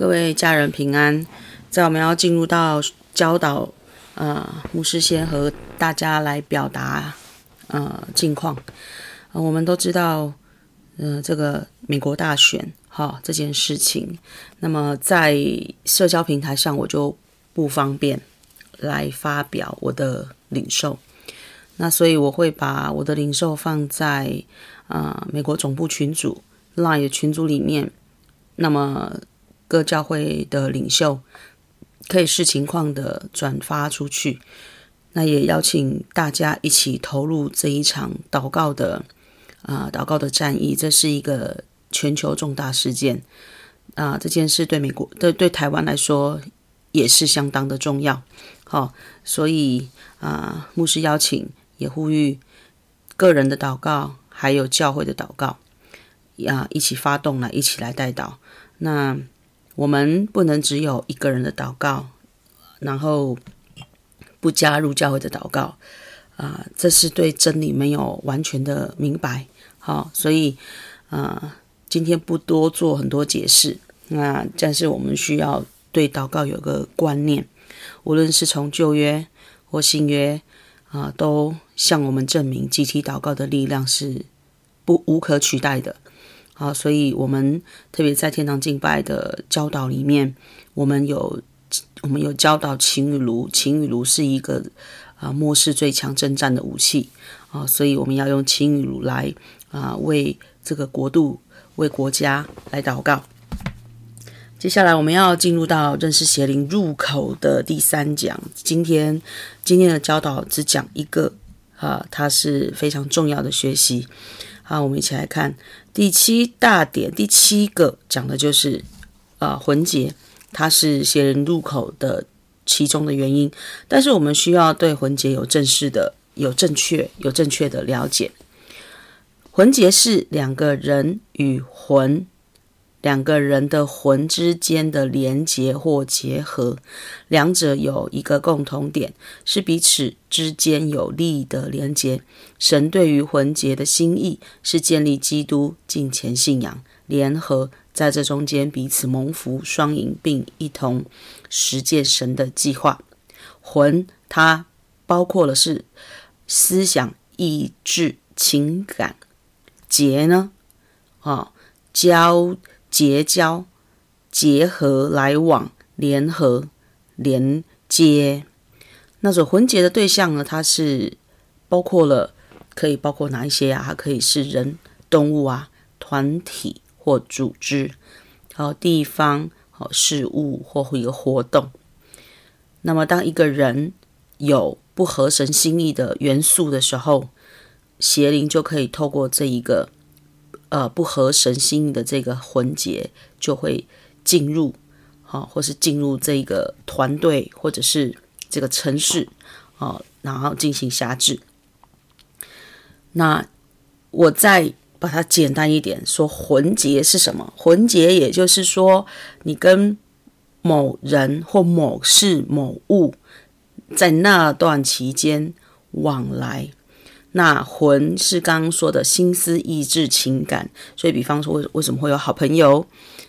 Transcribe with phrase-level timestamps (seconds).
[0.00, 1.26] 各位家人平安。
[1.68, 2.80] 在我们要进入到
[3.12, 3.68] 教导，
[4.14, 7.14] 呃，牧师先和大家来表达，
[7.66, 8.56] 呃，近况。
[9.32, 10.32] 呃，我们都知道，
[10.96, 14.18] 呃，这个美国大选，哈、这件事情。
[14.60, 15.36] 那么在
[15.84, 17.14] 社交平台上，我就
[17.52, 18.18] 不方便
[18.78, 20.98] 来发表我的领受。
[21.76, 24.42] 那所以我会把我的领受放在，
[24.88, 26.42] 呃，美国总部群组
[26.76, 27.92] Line 的群组里面。
[28.56, 29.10] 那么
[29.70, 31.20] 各教会的领袖
[32.08, 34.40] 可以视情况的转发出去，
[35.12, 39.04] 那也邀请大家一起投入这一场祷告的
[39.62, 40.74] 啊、祷告的战役。
[40.74, 41.62] 这是一个
[41.92, 43.22] 全球重大事件
[43.94, 46.40] 啊、这件事对美国对对台湾来说
[46.90, 48.24] 也是相当的重要。
[48.64, 52.40] 好、所以啊、牧师邀请也呼吁
[53.16, 55.58] 个人的祷告，还有教会的祷告。
[56.48, 58.32] 啊，一起发动了，一起来代祷。
[58.78, 59.16] 那
[59.76, 62.08] 我们不能只有一个人的祷告，
[62.78, 63.38] 然后
[64.40, 65.76] 不加入教会的祷告
[66.36, 69.46] 啊，这是对真理没有完全的明白。
[69.78, 70.56] 好，所以
[71.08, 71.56] 啊，
[71.88, 73.78] 今天不多做很多解释。
[74.08, 77.46] 那但是我们需要对祷告有个观念，
[78.04, 79.26] 无论是从旧约
[79.64, 80.42] 或新约
[80.90, 84.26] 啊，都向我们证明集体祷告的力量是
[84.84, 85.96] 不无可取代的。
[86.60, 90.36] 好，所以我们特别在天堂敬拜的教导里面，
[90.74, 91.40] 我们有
[92.02, 94.62] 我们有教导情雨炉，情雨炉是一个
[95.18, 97.08] 啊末世最强征战的武器
[97.50, 99.34] 啊，所以我们要用情雨炉来
[99.70, 101.40] 啊为这个国度、
[101.76, 103.24] 为国家来祷告。
[104.58, 109.22] 接下来我们要进入到认识邪灵入口的第三讲，今天
[109.64, 111.32] 今天的教导只讲一个
[111.78, 114.06] 啊，它是非常重要的学习。
[114.62, 115.52] 好，我们一起来看
[115.92, 118.84] 第七大点，第七个讲的就是
[119.38, 120.14] 啊魂结，
[120.52, 122.24] 它是邪人入口的
[122.64, 123.50] 其中的原因。
[123.88, 128.30] 但是我们需要对魂结有正式的、有正确、有正确的了解。
[129.50, 132.26] 魂结是两个人与魂。
[133.02, 136.76] 两个人的魂之间的连结或结合，
[137.28, 142.22] 两者有一个共同点，是彼此之间有力的连结。
[142.58, 151.06] 神对于魂结的心意是建立基督敬虔信仰，联合在这中间彼此蒙福双赢，并一同
[151.48, 153.00] 实践神的计划。
[153.62, 154.66] 魂它
[155.06, 155.86] 包括了是
[156.46, 159.14] 思想、意志、情感；
[159.88, 160.50] 结呢，
[161.20, 161.52] 啊、哦，
[161.94, 162.56] 交。
[162.90, 163.64] 结交、
[164.30, 166.68] 结合、来往、联合、
[167.16, 168.44] 连接，
[169.20, 170.42] 那种魂结的对象呢？
[170.42, 171.16] 它是
[171.68, 172.34] 包括了，
[172.74, 173.82] 可以包括哪一些啊？
[173.86, 177.92] 它可以是人、动物啊、团体或组织，
[178.54, 181.70] 还有地方、好事物或一个活动。
[182.82, 183.92] 那么，当一个人
[184.38, 187.28] 有不合神心意的元素的时候，
[187.98, 189.90] 邪灵就可以透过这一个。
[190.70, 193.86] 呃，不合神心的这个魂结就会
[194.24, 194.74] 进入，
[195.22, 198.16] 好、或是进入这个团队，或者是
[198.48, 199.28] 这个城市，
[199.78, 201.40] 哦，然后进行辖制。
[203.12, 203.44] 那
[204.12, 207.52] 我再把它简单一点说，魂结是什么？
[207.56, 209.04] 魂结也就是说，
[209.42, 209.98] 你跟
[210.62, 213.14] 某人或某事某物
[213.96, 215.52] 在那段期间
[215.90, 216.70] 往来。
[217.32, 222.84] 那魂是刚刚说的心思、意志、情感，所以比方说为为什么会有好朋友，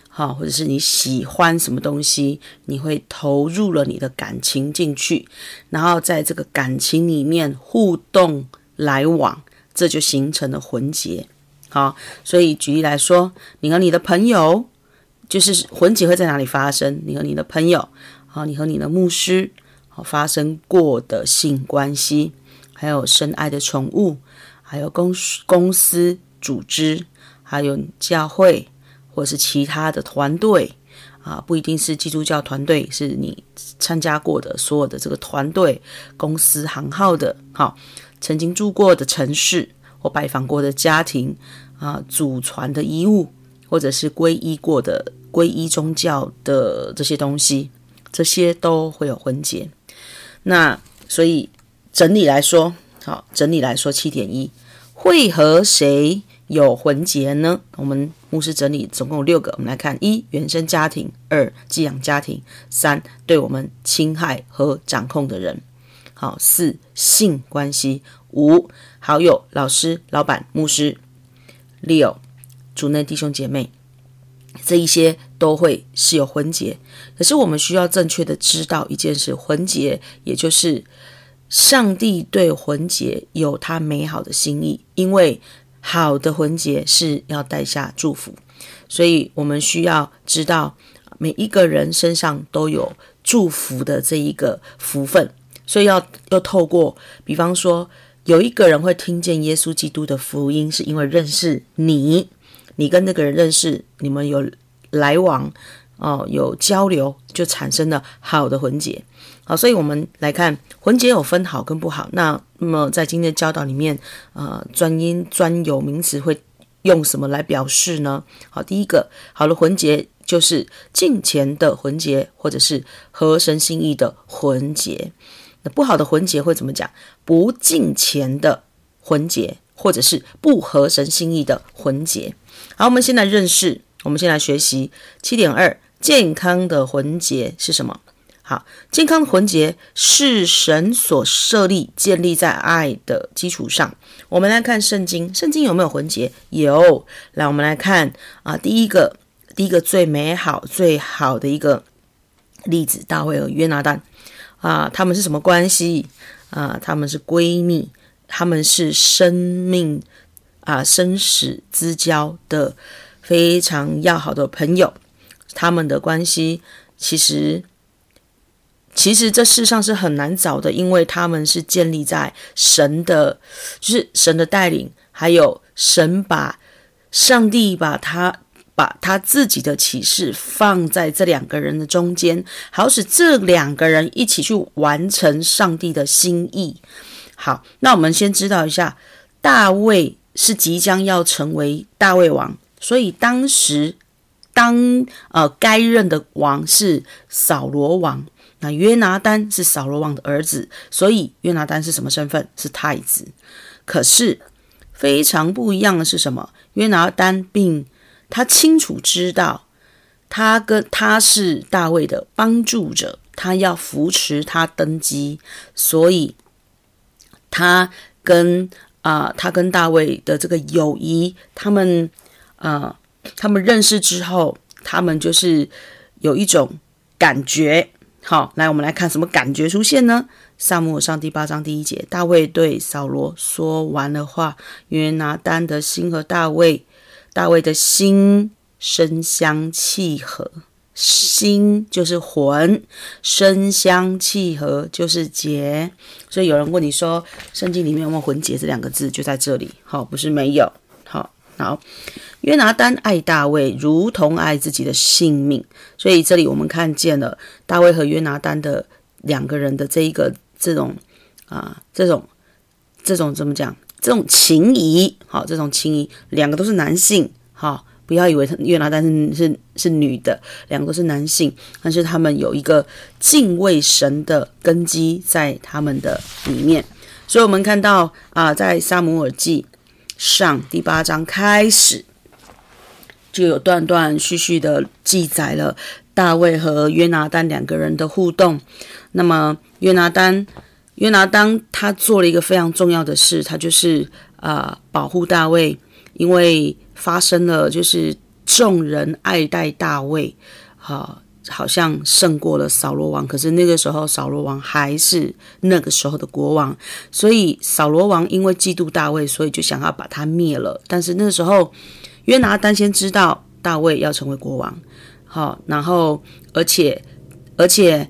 [0.08, 5.28] 好，或者是你喜欢什么东西，你会投入了你的感情进去，
[5.70, 9.42] 然后在这个感情里面互动来往，
[9.72, 11.28] 这就形成了魂结。
[11.68, 14.66] 好，所以举例来说，你和你的朋友，
[15.28, 17.00] 就是魂结会在哪里发生？
[17.06, 17.88] 你和你的朋友，
[18.26, 19.50] 好，你和你的牧师，
[19.88, 22.32] 好，发生过的性关系。
[22.82, 24.16] 还有深爱的宠物，
[24.60, 25.14] 还有公
[25.46, 27.06] 公司组织，
[27.44, 28.66] 还有教会，
[29.14, 30.74] 或是其他的团队
[31.22, 33.44] 啊，不一定是基督教团队，是你
[33.78, 35.80] 参加过的所有的这个团队、
[36.16, 37.76] 公司行号的，好，
[38.20, 39.68] 曾经住过的城市
[40.00, 41.36] 或拜访过的家庭
[41.78, 43.32] 啊，祖传的遗物，
[43.68, 47.70] 或者是皈依过的皈依宗教的这些东西，
[48.10, 49.70] 这些都会有婚结。
[50.42, 50.76] 那
[51.06, 51.48] 所以。
[51.92, 52.74] 整理来说，
[53.04, 54.50] 好，整理来说，七点一，
[54.94, 57.60] 会和谁有魂结呢？
[57.76, 62.40] 我们牧师整理总共有六个，我们来看：一、原生家庭；二、寄养家庭；
[62.70, 65.56] 三、对我们侵害和掌控的人；
[66.14, 68.00] 好，四、性关系；
[68.30, 70.96] 五、好友、老师、老板、牧师；
[71.80, 72.16] 六、
[72.74, 73.66] 主内弟兄姐妹；
[74.64, 76.78] 这一些都会是有魂结。
[77.18, 80.84] 可是我们需要正确的知道一件事：魂结，也就是
[81.52, 85.38] 上帝对魂结有他美好的心意，因为
[85.80, 88.34] 好的魂结是要带下祝福，
[88.88, 90.74] 所以我们需要知道
[91.18, 95.30] 每一个人身上都有祝福的这一个福分。
[95.66, 97.90] 所以要要透过，比方说，
[98.24, 102.30] 有一个人会听见耶稣基督的福音，是因为认识你，
[102.76, 104.50] 你跟那个人认识，你们有
[104.88, 105.52] 来往，
[105.98, 109.04] 哦，有交流，就产生了好的魂结。
[109.44, 112.08] 好，所以我们来看魂结有分好跟不好。
[112.12, 113.98] 那那么在今天的教导里面，
[114.34, 116.40] 呃，专音专有名词会
[116.82, 118.22] 用什么来表示呢？
[118.50, 125.10] 好，第一个好的魂结就是敬虔的魂结，或者是合神心意的魂结。
[125.64, 126.88] 那不好的魂结会怎么讲？
[127.24, 128.62] 不敬虔的
[129.00, 132.34] 魂结，或者是不合神心意的魂结。
[132.76, 138.00] 好，我们先来认识，我们先来学习七点二，健康的魂结是什么？
[138.52, 143.96] 好，健康的魂结是神所设立、建立在爱的基础上。
[144.28, 146.30] 我们来看圣经，圣经有没有魂结？
[146.50, 147.06] 有。
[147.32, 148.12] 来，我们来看
[148.42, 149.16] 啊，第一个，
[149.56, 151.82] 第一个最美好、最好的一个
[152.64, 154.02] 例子，大卫和约拿单。
[154.60, 156.06] 啊，他们是什么关系？
[156.50, 157.88] 啊，他们是闺蜜，
[158.28, 160.02] 他们是生命
[160.60, 162.76] 啊生死之交的
[163.22, 164.92] 非常要好的朋友。
[165.54, 166.60] 他们的关系
[166.98, 167.64] 其实
[168.94, 173.38] 其实这世上是很难找的，因为他们是建立在神的，
[173.80, 176.58] 就是神的带领，还有神把
[177.10, 178.40] 上帝把他。
[178.74, 186.80] 把他自己的启示放在这两个人的中间，好使这两个人一起去完成上帝的心意。
[187.36, 188.96] 好，那我们先知道一下，
[189.42, 193.94] 大卫是即将要成为大卫王，所以当时
[194.54, 198.24] 当呃该任的王是扫罗王，
[198.62, 202.48] 那约拿单是扫罗王的儿子，所以约拿单是什么身份？
[202.56, 203.26] 是太子。
[203.84, 204.40] 可是
[204.92, 206.50] 非常不一样的是什么？
[206.74, 207.84] 约拿单并
[208.30, 209.66] 他清楚知道，
[210.28, 215.40] 他跟他是大卫的帮助者，他要扶持他登基，
[215.74, 216.36] 所以
[217.50, 217.90] 他
[218.22, 218.70] 跟
[219.00, 222.08] 啊、他跟大卫的这个友谊，他们
[222.54, 225.68] 啊、呃，他们认识之后，他们就是
[226.20, 226.78] 有一种
[227.18, 227.90] 感觉。
[228.24, 230.28] 好，来，我们来看什么感觉出现呢？
[230.56, 234.56] 撒母耳上第八章第一节，大卫对扫罗说完了话，
[234.88, 236.84] 约拿单的心和大卫。
[237.34, 240.50] 大卫的心身相契合，
[240.94, 242.82] 心就是魂，
[243.22, 245.90] 身相契合就是结。
[246.28, 247.24] 所以有人问你说，
[247.54, 249.10] 圣经里面有没有魂结这两个字？
[249.10, 250.70] 就在这里，好，不是没有。
[251.04, 251.80] 好，好，
[252.42, 255.64] 约拿单爱大卫如同爱自己的性命，
[256.02, 258.84] 所以这里我们看见了大卫和约拿单的
[259.18, 260.96] 两个人的这一个这种
[261.46, 262.28] 啊，这种
[263.04, 263.76] 这种怎么讲？
[264.00, 272.84] 这种情谊，好，这种情谊，两个都是男性，好，不要以为约拿单是是是女的，两个都是男性，但是他们有一个
[273.20, 276.84] 敬畏神的根基在他们的里面，
[277.28, 279.64] 所以我们看到啊，在撒母耳记
[280.18, 282.04] 上第八章开始，
[283.32, 285.74] 就有断断续续的记载了
[286.14, 288.60] 大卫和约拿单两个人的互动，
[289.12, 290.46] 那么约拿单。
[290.96, 295.76] 约拿单他做了一个非常重要的事，他就是啊、呃、保护大卫，
[296.12, 300.36] 因为发生了就是众人爱戴大卫，
[300.76, 306.76] 好、好像胜过了扫罗王，可是那个时候扫罗王还是那个时候的国王，
[307.10, 310.78] 所以扫罗王因为嫉妒大卫，所以就想要把他灭了。
[310.86, 311.72] 但是那时候
[312.24, 314.76] 约拿单先知道大卫要成为国王，
[315.24, 317.02] 好、然后而且
[317.56, 318.08] 而且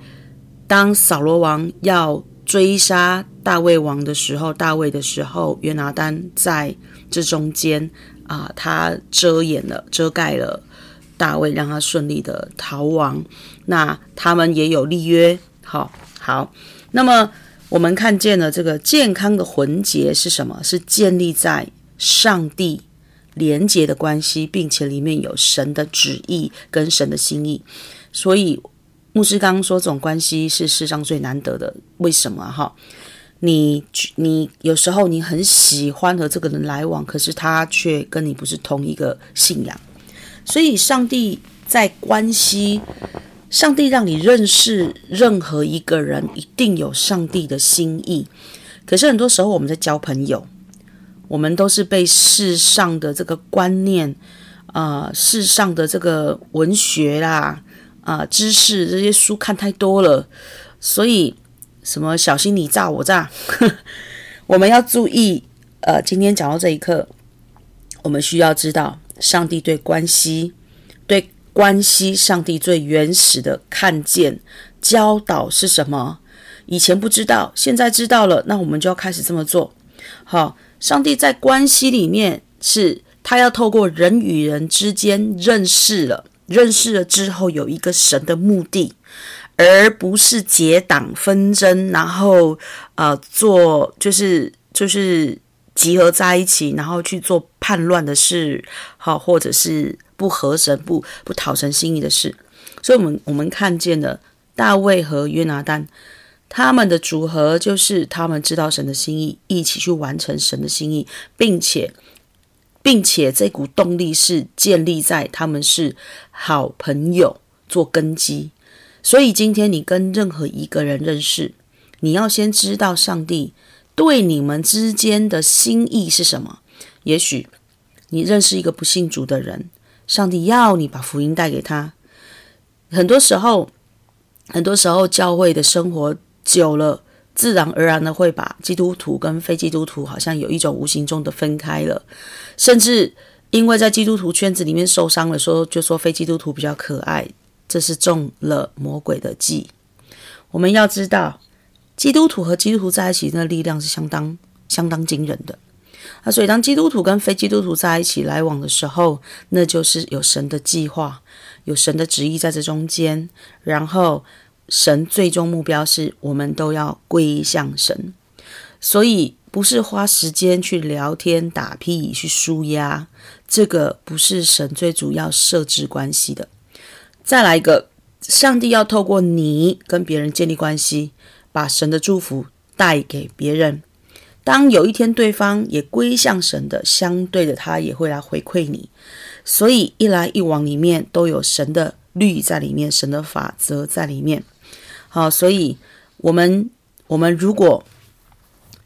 [0.67, 6.75] 当扫罗王要追杀大卫王的时候，大卫的时候，约拿单在
[7.11, 7.91] 这中间
[8.27, 10.63] 啊、他遮掩了、遮盖了
[11.17, 13.23] 大卫，让他顺利的逃亡。
[13.67, 16.53] 那他们也有立约，好好。
[16.93, 17.31] 那么
[17.69, 20.61] 我们看见了这个健康的魂结是什么？
[20.63, 22.81] 是建立在上帝
[23.35, 27.63] 连接的关系，并且里面有神的旨意跟神的心意，
[28.13, 28.61] 所以。
[29.15, 31.75] 牧师刚刚说，这种关系是世上最难得的。
[31.99, 32.51] 为什么？
[32.51, 32.75] 哈，
[33.41, 33.85] 你
[34.15, 39.79] 你有时候你很喜欢和这个人来往，可是他却跟你不是同一个信仰。
[40.47, 42.81] 所以，上帝在关系，
[43.51, 48.27] 上帝让你认识任何一个人，一定有上帝的心意。
[48.87, 50.47] 可是很多时候，我们在交朋友，
[51.33, 54.15] 我们都是被世上的这个观念。
[54.67, 57.63] 啊、呃，世上的这个文学啦，
[58.03, 60.27] 啊、知识这些书看太多了，
[60.81, 61.35] 所以
[61.83, 63.31] 什么小心你诈我诈，
[64.47, 65.45] 我们要注意。
[65.81, 67.07] 呃，今天讲到这一刻，
[68.03, 70.55] 我们需要知道，上帝对关系，
[71.07, 74.41] 对关系，上帝最原始的看见
[74.81, 76.21] 教导是什么？
[76.65, 79.75] 以前不知道，现在知道了，那我们就要开始这么做。
[80.25, 88.93] 好，上帝在关系里面是，他要透过人与人之间认识了，认识了之后有一个神的目的，
[89.57, 92.59] 而不是结党纷争，然后
[92.97, 95.39] 呃做就是就是
[95.77, 98.65] 集合在一起，然后去做叛乱的事，
[98.97, 102.35] 好，或者是不合神不不讨神心意的事。
[102.83, 104.19] 所以，我们我们看见了
[104.57, 105.87] 大卫和约拿单。
[106.55, 111.95] 他们的组合就是他们知道神的心意，一起去完成神的心意，并且，
[112.83, 115.97] 并且这股动力是建立在他们是
[116.31, 117.41] 好朋友
[117.71, 118.51] 做根基。
[119.03, 121.55] 所以今天你跟任何一个人认识，
[122.01, 123.55] 你要先知道上帝
[123.95, 126.59] 对你们之间的心意是什么。
[127.05, 127.49] 也许
[128.11, 129.71] 你认识一个不信主的人，
[130.07, 131.95] 上帝要你把福音带给他。
[132.91, 133.71] 很多时候，
[134.49, 136.15] 很多时候教会的生活。
[136.45, 137.01] 久了，
[137.35, 142.03] 自然而然的会把基督徒跟非基督徒好像有一种无形中的分开了，
[142.57, 143.15] 甚至
[143.51, 147.27] 因为在基督徒圈子里面受伤了，说就说非基督徒比较可爱，
[147.69, 149.69] 这是中了魔鬼的计。
[150.51, 151.41] 我们要知道，
[151.97, 154.37] 基督徒和基督徒在一起，那力量是相当
[154.69, 155.59] 相当惊人的。
[156.25, 161.23] 啊，所以当基督徒跟非基督徒在一起来往的时候，那就是有神的计划，
[161.65, 163.31] 有神的旨意在这中间，
[163.63, 164.25] 然后。
[164.73, 168.15] 神最终目标是我们都要归向神，
[168.81, 173.07] 所以不是花时间去聊天、打屁、去纾压，
[173.47, 176.49] 这个不是神最主要设置关系的。
[177.23, 177.91] 再来一个，
[178.23, 181.11] 上帝要透过你跟别人建立关系，
[181.53, 183.83] 把神的祝福带给别人。
[184.43, 188.89] 当有一天对方也归向神的，相对的他也会来回馈你。
[189.45, 194.43] 所以一来一往里面都有神的律在里面，神的法则在里面。
[195.15, 195.77] 好，所以
[196.17, 196.71] 我们
[197.07, 197.85] 我们如果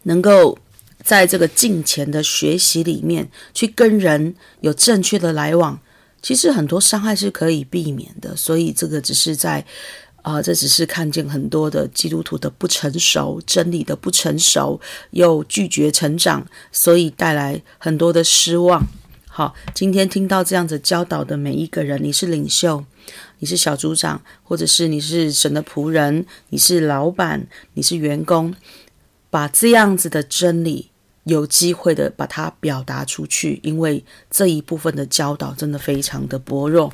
[0.02, 0.59] 能够
[1.04, 5.78] 在这个近前的学习里面去跟人有正确的来往，
[6.21, 8.35] 其实很多伤害是可以避免的。
[8.35, 9.64] 所以这个只是在
[10.23, 14.80] 啊、这只是看见很多的基督徒的不成熟，真理的不成熟，
[15.12, 18.85] 又拒绝成长，所以带来很多的失望。
[19.28, 22.85] 好，今天听到这样子教导的每一个人，你是领袖。
[23.38, 28.55] 你是小组长，或者是你是神的仆人，你是老板，你是员工，
[29.31, 30.90] 把这样子的真理
[31.25, 36.93] 有机会的把它表达出去，因为这一部分的教导真的非常的薄弱。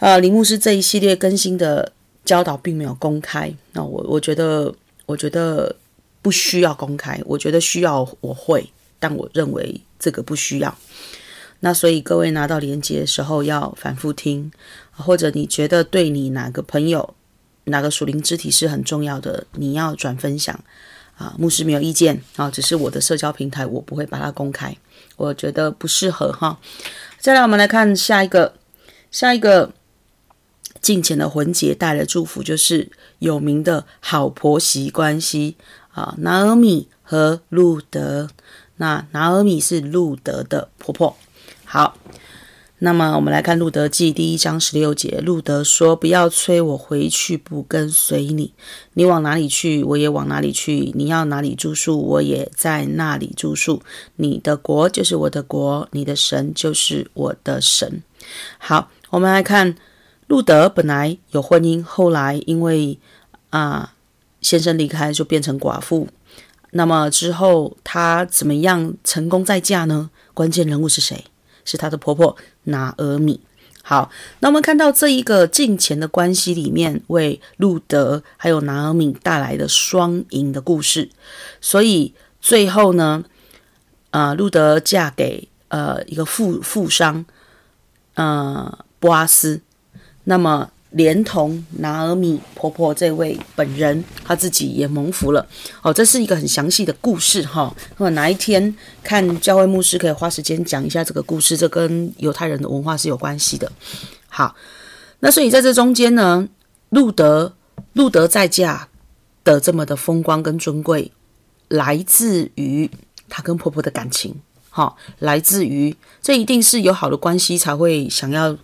[0.00, 1.92] 啊，林牧师这一系列更新的
[2.24, 4.74] 教导并没有公开，那我我觉得
[5.06, 5.76] 我觉得
[6.20, 10.76] 不需要公开，我觉得需要我会，但我认为这个不需要。
[11.60, 14.50] 那所以各位拿到连接的时候要反复听。
[14.98, 17.14] 或者你觉得对你哪个朋友、
[17.64, 20.58] 哪个属灵肢体是很重要的，你要转分享
[21.16, 24.76] 啊，牧师没有意见啊，只是我的社交平台我不会把它公开，
[25.16, 26.58] 我觉得不适合哈。
[27.18, 28.54] 再来，我们来看下一个，
[29.10, 29.72] 下一个
[30.80, 35.56] 敬虔的魂结带来祝福，就是有名的好婆媳关系
[35.92, 38.28] 啊，拿俄米和路德。
[38.76, 41.16] 那拿俄米是路德的婆婆，
[41.64, 41.96] 好。
[42.80, 48.52] 那么我们来看《路德记》第一章十六节，路德说：“不要催我回去，不跟随你。
[48.92, 53.82] 你往哪里去，我也往哪里去；你要哪里住宿，我也在那里住宿。
[54.14, 58.00] 你的国就是我的国，你的神就是我的神。”
[58.58, 59.74] 好，我们来看
[60.28, 62.96] 路德本来有婚姻，后来因为
[63.50, 63.92] 啊
[64.40, 66.06] 先生离开，就变成寡妇。
[66.70, 70.10] 那么之后她怎么样成功再嫁呢？
[70.32, 71.24] 关键人物是谁？
[71.68, 72.36] 是她的婆婆。
[72.64, 73.40] 拿俄米，
[73.82, 74.10] 好，
[74.40, 81.08] 那我们看到这一个近前的关系里面，为路德还有拿俄米带来的双赢的故事。
[81.60, 83.22] 所以最后呢，
[84.10, 87.24] 呃，路德嫁给呃一个富富商，
[88.14, 89.60] 呃，波阿斯，
[90.24, 90.70] 那么。
[90.90, 95.46] 连同拿俄米婆婆这位本人，她自己也蒙福了。
[95.82, 97.74] 哦，这是一个很详细的故事哈。
[97.98, 103.70] 那么哪一天看教会牧师可以花时间讲一下这个故事，这跟犹太人的文化是有关系的。
[104.28, 104.56] 好，
[105.20, 106.48] 那所以在这中间呢，
[106.90, 107.54] 路德
[107.92, 108.88] 路德再嫁
[109.44, 111.12] 的这么的风光跟尊贵，
[111.68, 112.90] 来自于
[113.28, 114.34] 她跟婆婆的感情。
[114.70, 118.56] 哈，来自于这一定是有好的关系才会想要，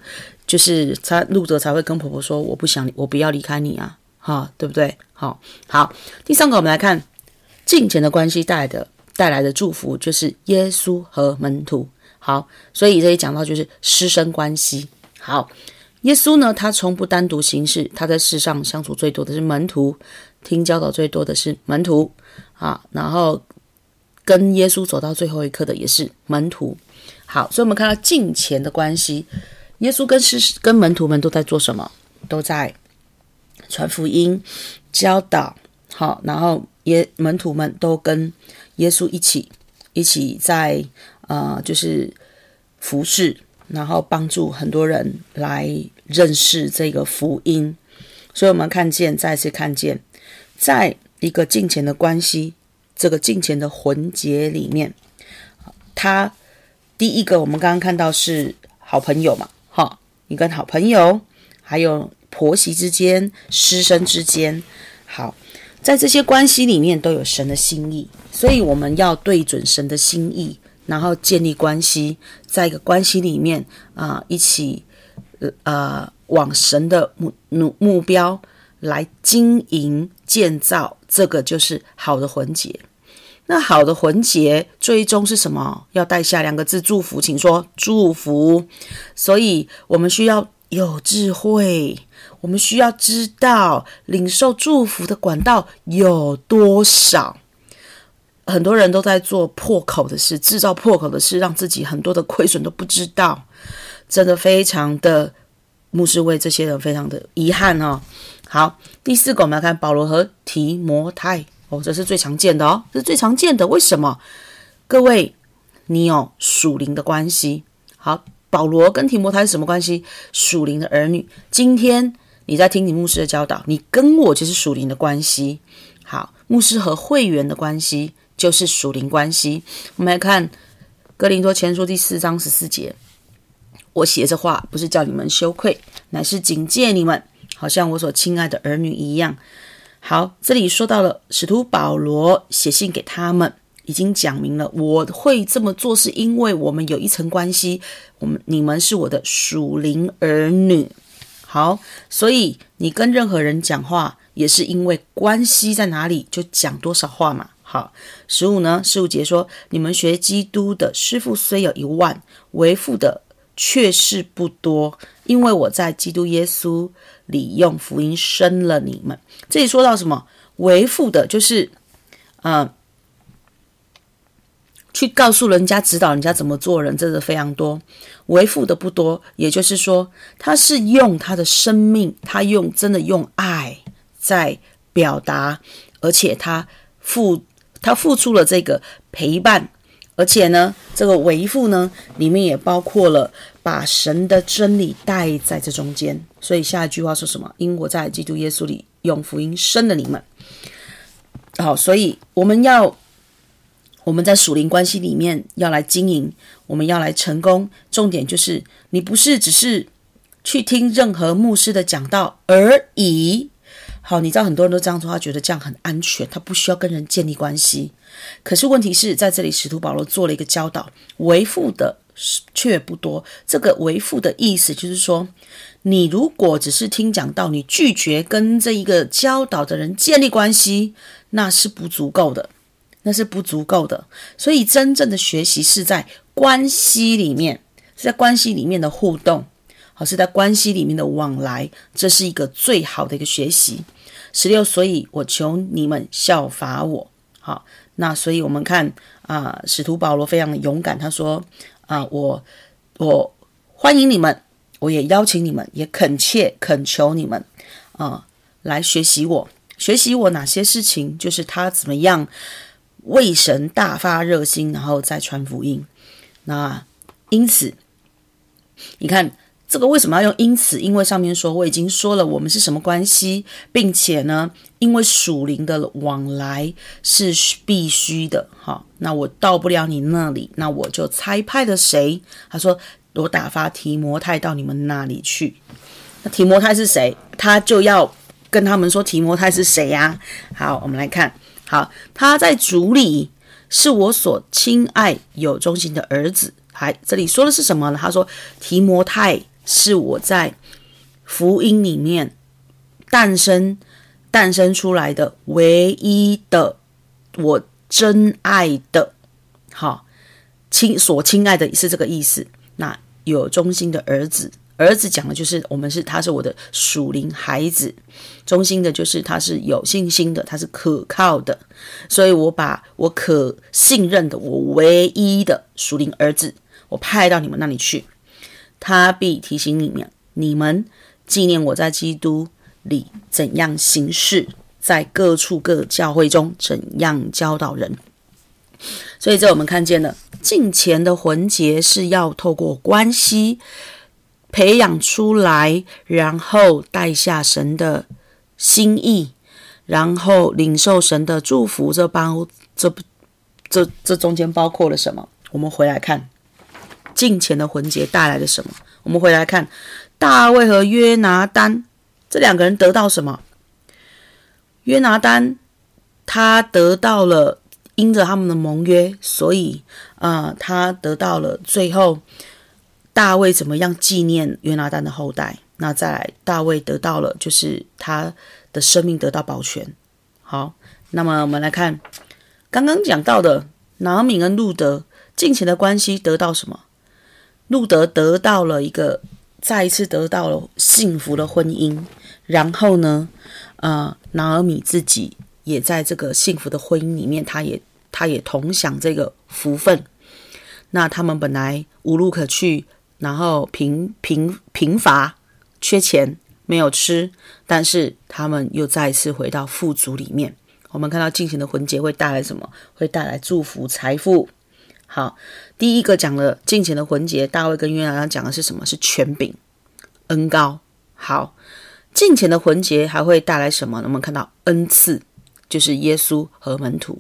[0.47, 4.97] 就是他路得才会跟婆婆说，我不想，我不要离开你啊，哈，对不对？
[5.13, 5.93] 好，好，
[6.25, 7.03] 第三个我们来看
[7.65, 8.87] 敬虔的关系带来的
[9.17, 11.89] 带来的祝福，就是耶稣和门徒。
[12.19, 14.89] 好，所以这里讲到就是师生关系。
[15.21, 15.49] 好，
[16.03, 19.97] 耶稣呢，他从不单独行事，他在世上相处最多的是门徒，
[20.43, 22.11] 听教导最多的是门徒
[22.55, 23.43] 啊，然后
[24.25, 26.77] 跟耶稣走到最后一刻的也是门徒。
[27.27, 29.27] 好，所以我们看到敬虔的关系，
[29.85, 31.91] 耶稣跟师跟门徒们都在做什么？
[32.27, 32.75] 都在
[33.69, 34.43] 传福音、
[34.91, 35.55] 教导。
[35.93, 38.33] 好，然后耶门徒们都跟
[38.77, 39.51] 耶稣一起
[39.93, 40.83] 一起在
[41.29, 42.11] 呃，就是
[42.81, 43.37] 服侍。
[43.69, 45.67] 然后帮助很多人来
[46.05, 47.75] 认识这个福音，
[48.35, 49.99] 所以我们看见，再次看见，
[50.59, 52.53] 在一个敬虔的关系，
[52.95, 54.93] 这个敬虔的魂结里面，
[55.95, 56.31] 他
[56.99, 59.49] 第一个我们刚刚看到是好朋友嘛，
[60.29, 61.21] 你跟好朋友，
[61.63, 64.63] 还有婆媳之间、师生之间，
[65.07, 65.35] 好，
[65.81, 70.59] 在这些关系里面都有神的心意，所以我们要对准神的心意。
[70.87, 73.65] 然后建立关系，在一个关系里面
[73.95, 74.85] 啊、一起
[75.63, 78.39] 呃往神的目目目标
[78.81, 82.79] 来经营建造，这个就是好的魂结。
[83.47, 85.87] 那好的魂结最终是什么？
[85.93, 87.21] 要带下两个字：祝福。
[87.21, 88.67] 请说祝福。
[89.15, 91.99] 所以我们需要有智慧，
[92.41, 97.37] 我们需要知道领受祝福的管道有多少。
[98.47, 103.45] 很多人都在做破口的事，制造破口的事，让自己很多的亏损都不知道，
[104.09, 105.33] 真的非常的
[105.91, 108.01] 牧师为这些人非常的遗憾哦。
[108.49, 111.47] 好，第四个我们来看保罗和提摩太
[111.77, 113.67] 哦，这是最常见的哦，这是最常见的。
[113.67, 114.19] 为什么？
[114.87, 115.35] 各位，
[115.87, 117.65] 你有属灵的关系。
[117.97, 120.05] 好，保罗跟提摩太是什么关系？
[120.33, 121.29] 属灵的儿女。
[121.51, 122.15] 今天
[122.47, 125.61] 你在听你牧师的教导，你跟我就是属灵的关系。
[126.05, 128.15] 好，牧师和会员的关系。
[128.37, 129.63] 就是属灵关系。
[129.95, 130.49] 我们来看
[131.17, 132.93] 《哥林多前书》第四章十四节
[133.95, 137.23] ：“我写这话，不是叫你们羞愧，乃是警戒你们，
[137.55, 139.37] 好像我所亲爱的儿女一样。”
[140.07, 143.55] 好，这里说到了使徒保罗写信给他们，
[143.87, 147.81] 已经讲明了我会这么做，是因为我们有一层关系，
[148.19, 150.91] 我们你们是我的属灵儿女。
[151.47, 151.79] 好，
[152.11, 157.49] 所以你跟任何人讲话，也是因为关系在哪里，就讲多少话嘛。
[157.63, 157.91] 好，
[158.29, 158.83] 十五呢？
[158.85, 163.23] 十五节说：“你们学基督的师傅虽有一万，为父的
[163.57, 166.91] 却是不多，因为我在基督耶稣
[167.27, 170.27] 里用福音生了你们。”这里说到什么？
[170.57, 171.71] 为父的，就是
[172.43, 172.75] 嗯、呃，
[174.93, 177.81] 去告诉人家、指导人家怎么做人，这是非常多。
[178.27, 183.79] 为父的不多，也就是说，他是用他的生命，他用真的用爱
[184.19, 184.59] 在
[184.93, 185.61] 表达，
[186.01, 186.67] 而且他
[187.01, 187.45] 付。
[187.83, 188.81] 他付出了这个
[189.13, 189.69] 陪伴，
[190.17, 193.31] 而且呢，这个为父呢，里面也包括了
[193.63, 196.25] 把神的真理带在这中间。
[196.45, 197.55] 所以下一句话说什么？
[197.57, 200.23] 因我在基督耶稣里用福音生了你们。
[201.57, 202.95] 好，所以我们要
[204.05, 206.31] 我们在属灵关系里面要来经营，
[206.67, 207.71] 我们要来成功。
[207.91, 209.87] 重点就是你不是只是
[210.45, 213.49] 去听任何牧师的讲道而已。
[214.07, 217.91] 好，你知道很多人都这样说，他觉得这样很安全，他不需要跟人建立关系。
[218.43, 221.97] 可是问题是在这里，使徒保罗做了一个教导，为父的
[222.53, 223.25] 却不多。
[223.47, 225.27] 这个为父的意思就是说，
[225.83, 230.93] 你如果只是听讲道，你拒绝跟这一个教导的人建立关系，
[231.31, 232.51] 那是不足够的，
[233.05, 234.07] 那是不足够的。
[234.37, 237.63] 所以真正的学习是在关系里面，
[237.97, 239.47] 是在关系里面的互动。
[239.97, 243.85] 好，是在关系里面的往来，这是一个最好的一个学习。
[244.33, 247.11] 十六，所以我求你们效法我。
[247.39, 251.45] 好，那所以我们看啊，使徒保罗非常的勇敢，他说
[251.87, 252.43] 啊，我
[252.99, 253.33] 我
[253.73, 254.43] 欢迎你们，
[254.81, 257.45] 我也邀请你们，也恳切恳求你们
[257.93, 258.27] 啊，
[258.63, 262.27] 来学习我，学习我哪些事情，就是他怎么样
[263.05, 265.87] 为神大发热心，然后再传福音。
[266.47, 266.85] 那
[267.31, 267.75] 因此，
[268.99, 269.31] 你看。
[269.75, 270.81] 这个为什么要用因此？
[270.81, 277.35] 因为上面说我已经说了我们是什么关系，并且呢，因为属灵的往来是
[277.65, 278.47] 必须的。
[278.57, 282.21] 好，那我到不了你那里，那我就差派了谁？
[282.49, 282.79] 他说
[283.15, 285.57] 我打发提摩太到你们那里去。
[286.23, 287.17] 那提摩太是谁？
[287.37, 288.15] 他就要
[288.51, 290.21] 跟他们说提摩太是谁呀？
[290.55, 291.35] 好，我们来看。
[291.67, 293.33] 好，他在主里
[293.69, 296.55] 是我所亲爱有忠心的儿子。
[296.73, 297.99] 还这里说的是什么呢？
[298.01, 298.25] 他说
[298.61, 300.55] 提摩太是我在
[301.25, 302.37] 福音里面
[303.11, 303.79] 诞生
[304.31, 306.77] 诞生出来的唯一的
[307.37, 309.13] 我真爱的，
[309.73, 310.07] 好
[310.71, 312.47] 亲所亲爱的是这个意思。
[312.77, 314.51] 那有忠心的儿子。
[314.77, 317.95] 儿子讲的就是我们是，他是我的属灵孩子，
[318.45, 321.57] 忠心的就是他是有信心的，他是可靠的，
[322.09, 326.53] 所以我把我可信任的，我唯一的属灵儿子，
[326.89, 328.05] 我派到你们那里去，
[328.87, 330.85] 他必提醒你们，你们
[331.27, 332.49] 纪念我在基督
[332.83, 334.47] 里怎样行事，
[334.79, 337.97] 在各处各教会中怎样教导人。
[339.19, 343.59] 所以这我们看见了敬虔的魂结是要透过关系。
[344.53, 348.05] 培养出来，然后带下神的
[348.57, 349.33] 心意，
[349.87, 351.93] 然后领受神的祝福。
[351.93, 352.95] 这包这
[353.69, 355.29] 这这中间包括了什么？
[355.51, 356.29] 我们回来看
[357.15, 358.71] 敬虔的魂结带来了什么？
[359.03, 359.69] 我们回来看
[360.19, 361.85] 大卫和约拿单
[362.29, 363.41] 这两个人得到什么？
[364.85, 365.57] 约拿单
[366.27, 367.61] 他得到了
[367.95, 369.83] 因着他们的盟约，所以
[370.17, 372.21] 啊、呃，他得到了最后。
[373.15, 375.61] 大卫怎么样纪念约拿单的后代？
[375.77, 378.35] 那再来，大卫得到了，就是他
[378.73, 379.95] 的生命得到保全。
[380.43, 380.75] 好，
[381.11, 382.01] 那么我们来看
[382.73, 385.05] 刚刚讲到的拿米跟路得
[385.37, 386.84] 敬虔的关系得到什么？
[387.69, 389.21] 路德得到了一个
[389.61, 391.99] 再一次得到了幸福的婚姻，
[392.47, 393.29] 然后呢，
[393.77, 400.05] 呃，拿尔米自己也在这个幸福的婚姻里面，他也他也同享这个福分。
[400.91, 402.85] 那他们本来无路可去。
[403.19, 405.37] 然后贫贫贫乏，
[405.81, 407.31] 缺钱没有吃，
[407.67, 410.55] 但是他们又再一次回到富足里面。
[410.91, 412.69] 我们看到进行的婚结会带来什么？
[412.93, 414.49] 会带来祝福、财富。
[415.15, 415.37] 好，
[415.79, 418.85] 第一个讲了敬前的魂结，大卫跟约拿单讲的是什么？
[418.85, 419.55] 是权柄、
[420.27, 420.81] 恩膏。
[421.15, 421.55] 好，
[422.13, 424.01] 敬前的魂结还会带来什么？
[424.03, 425.23] 我们看到恩赐，
[425.69, 427.17] 就是耶稣和门徒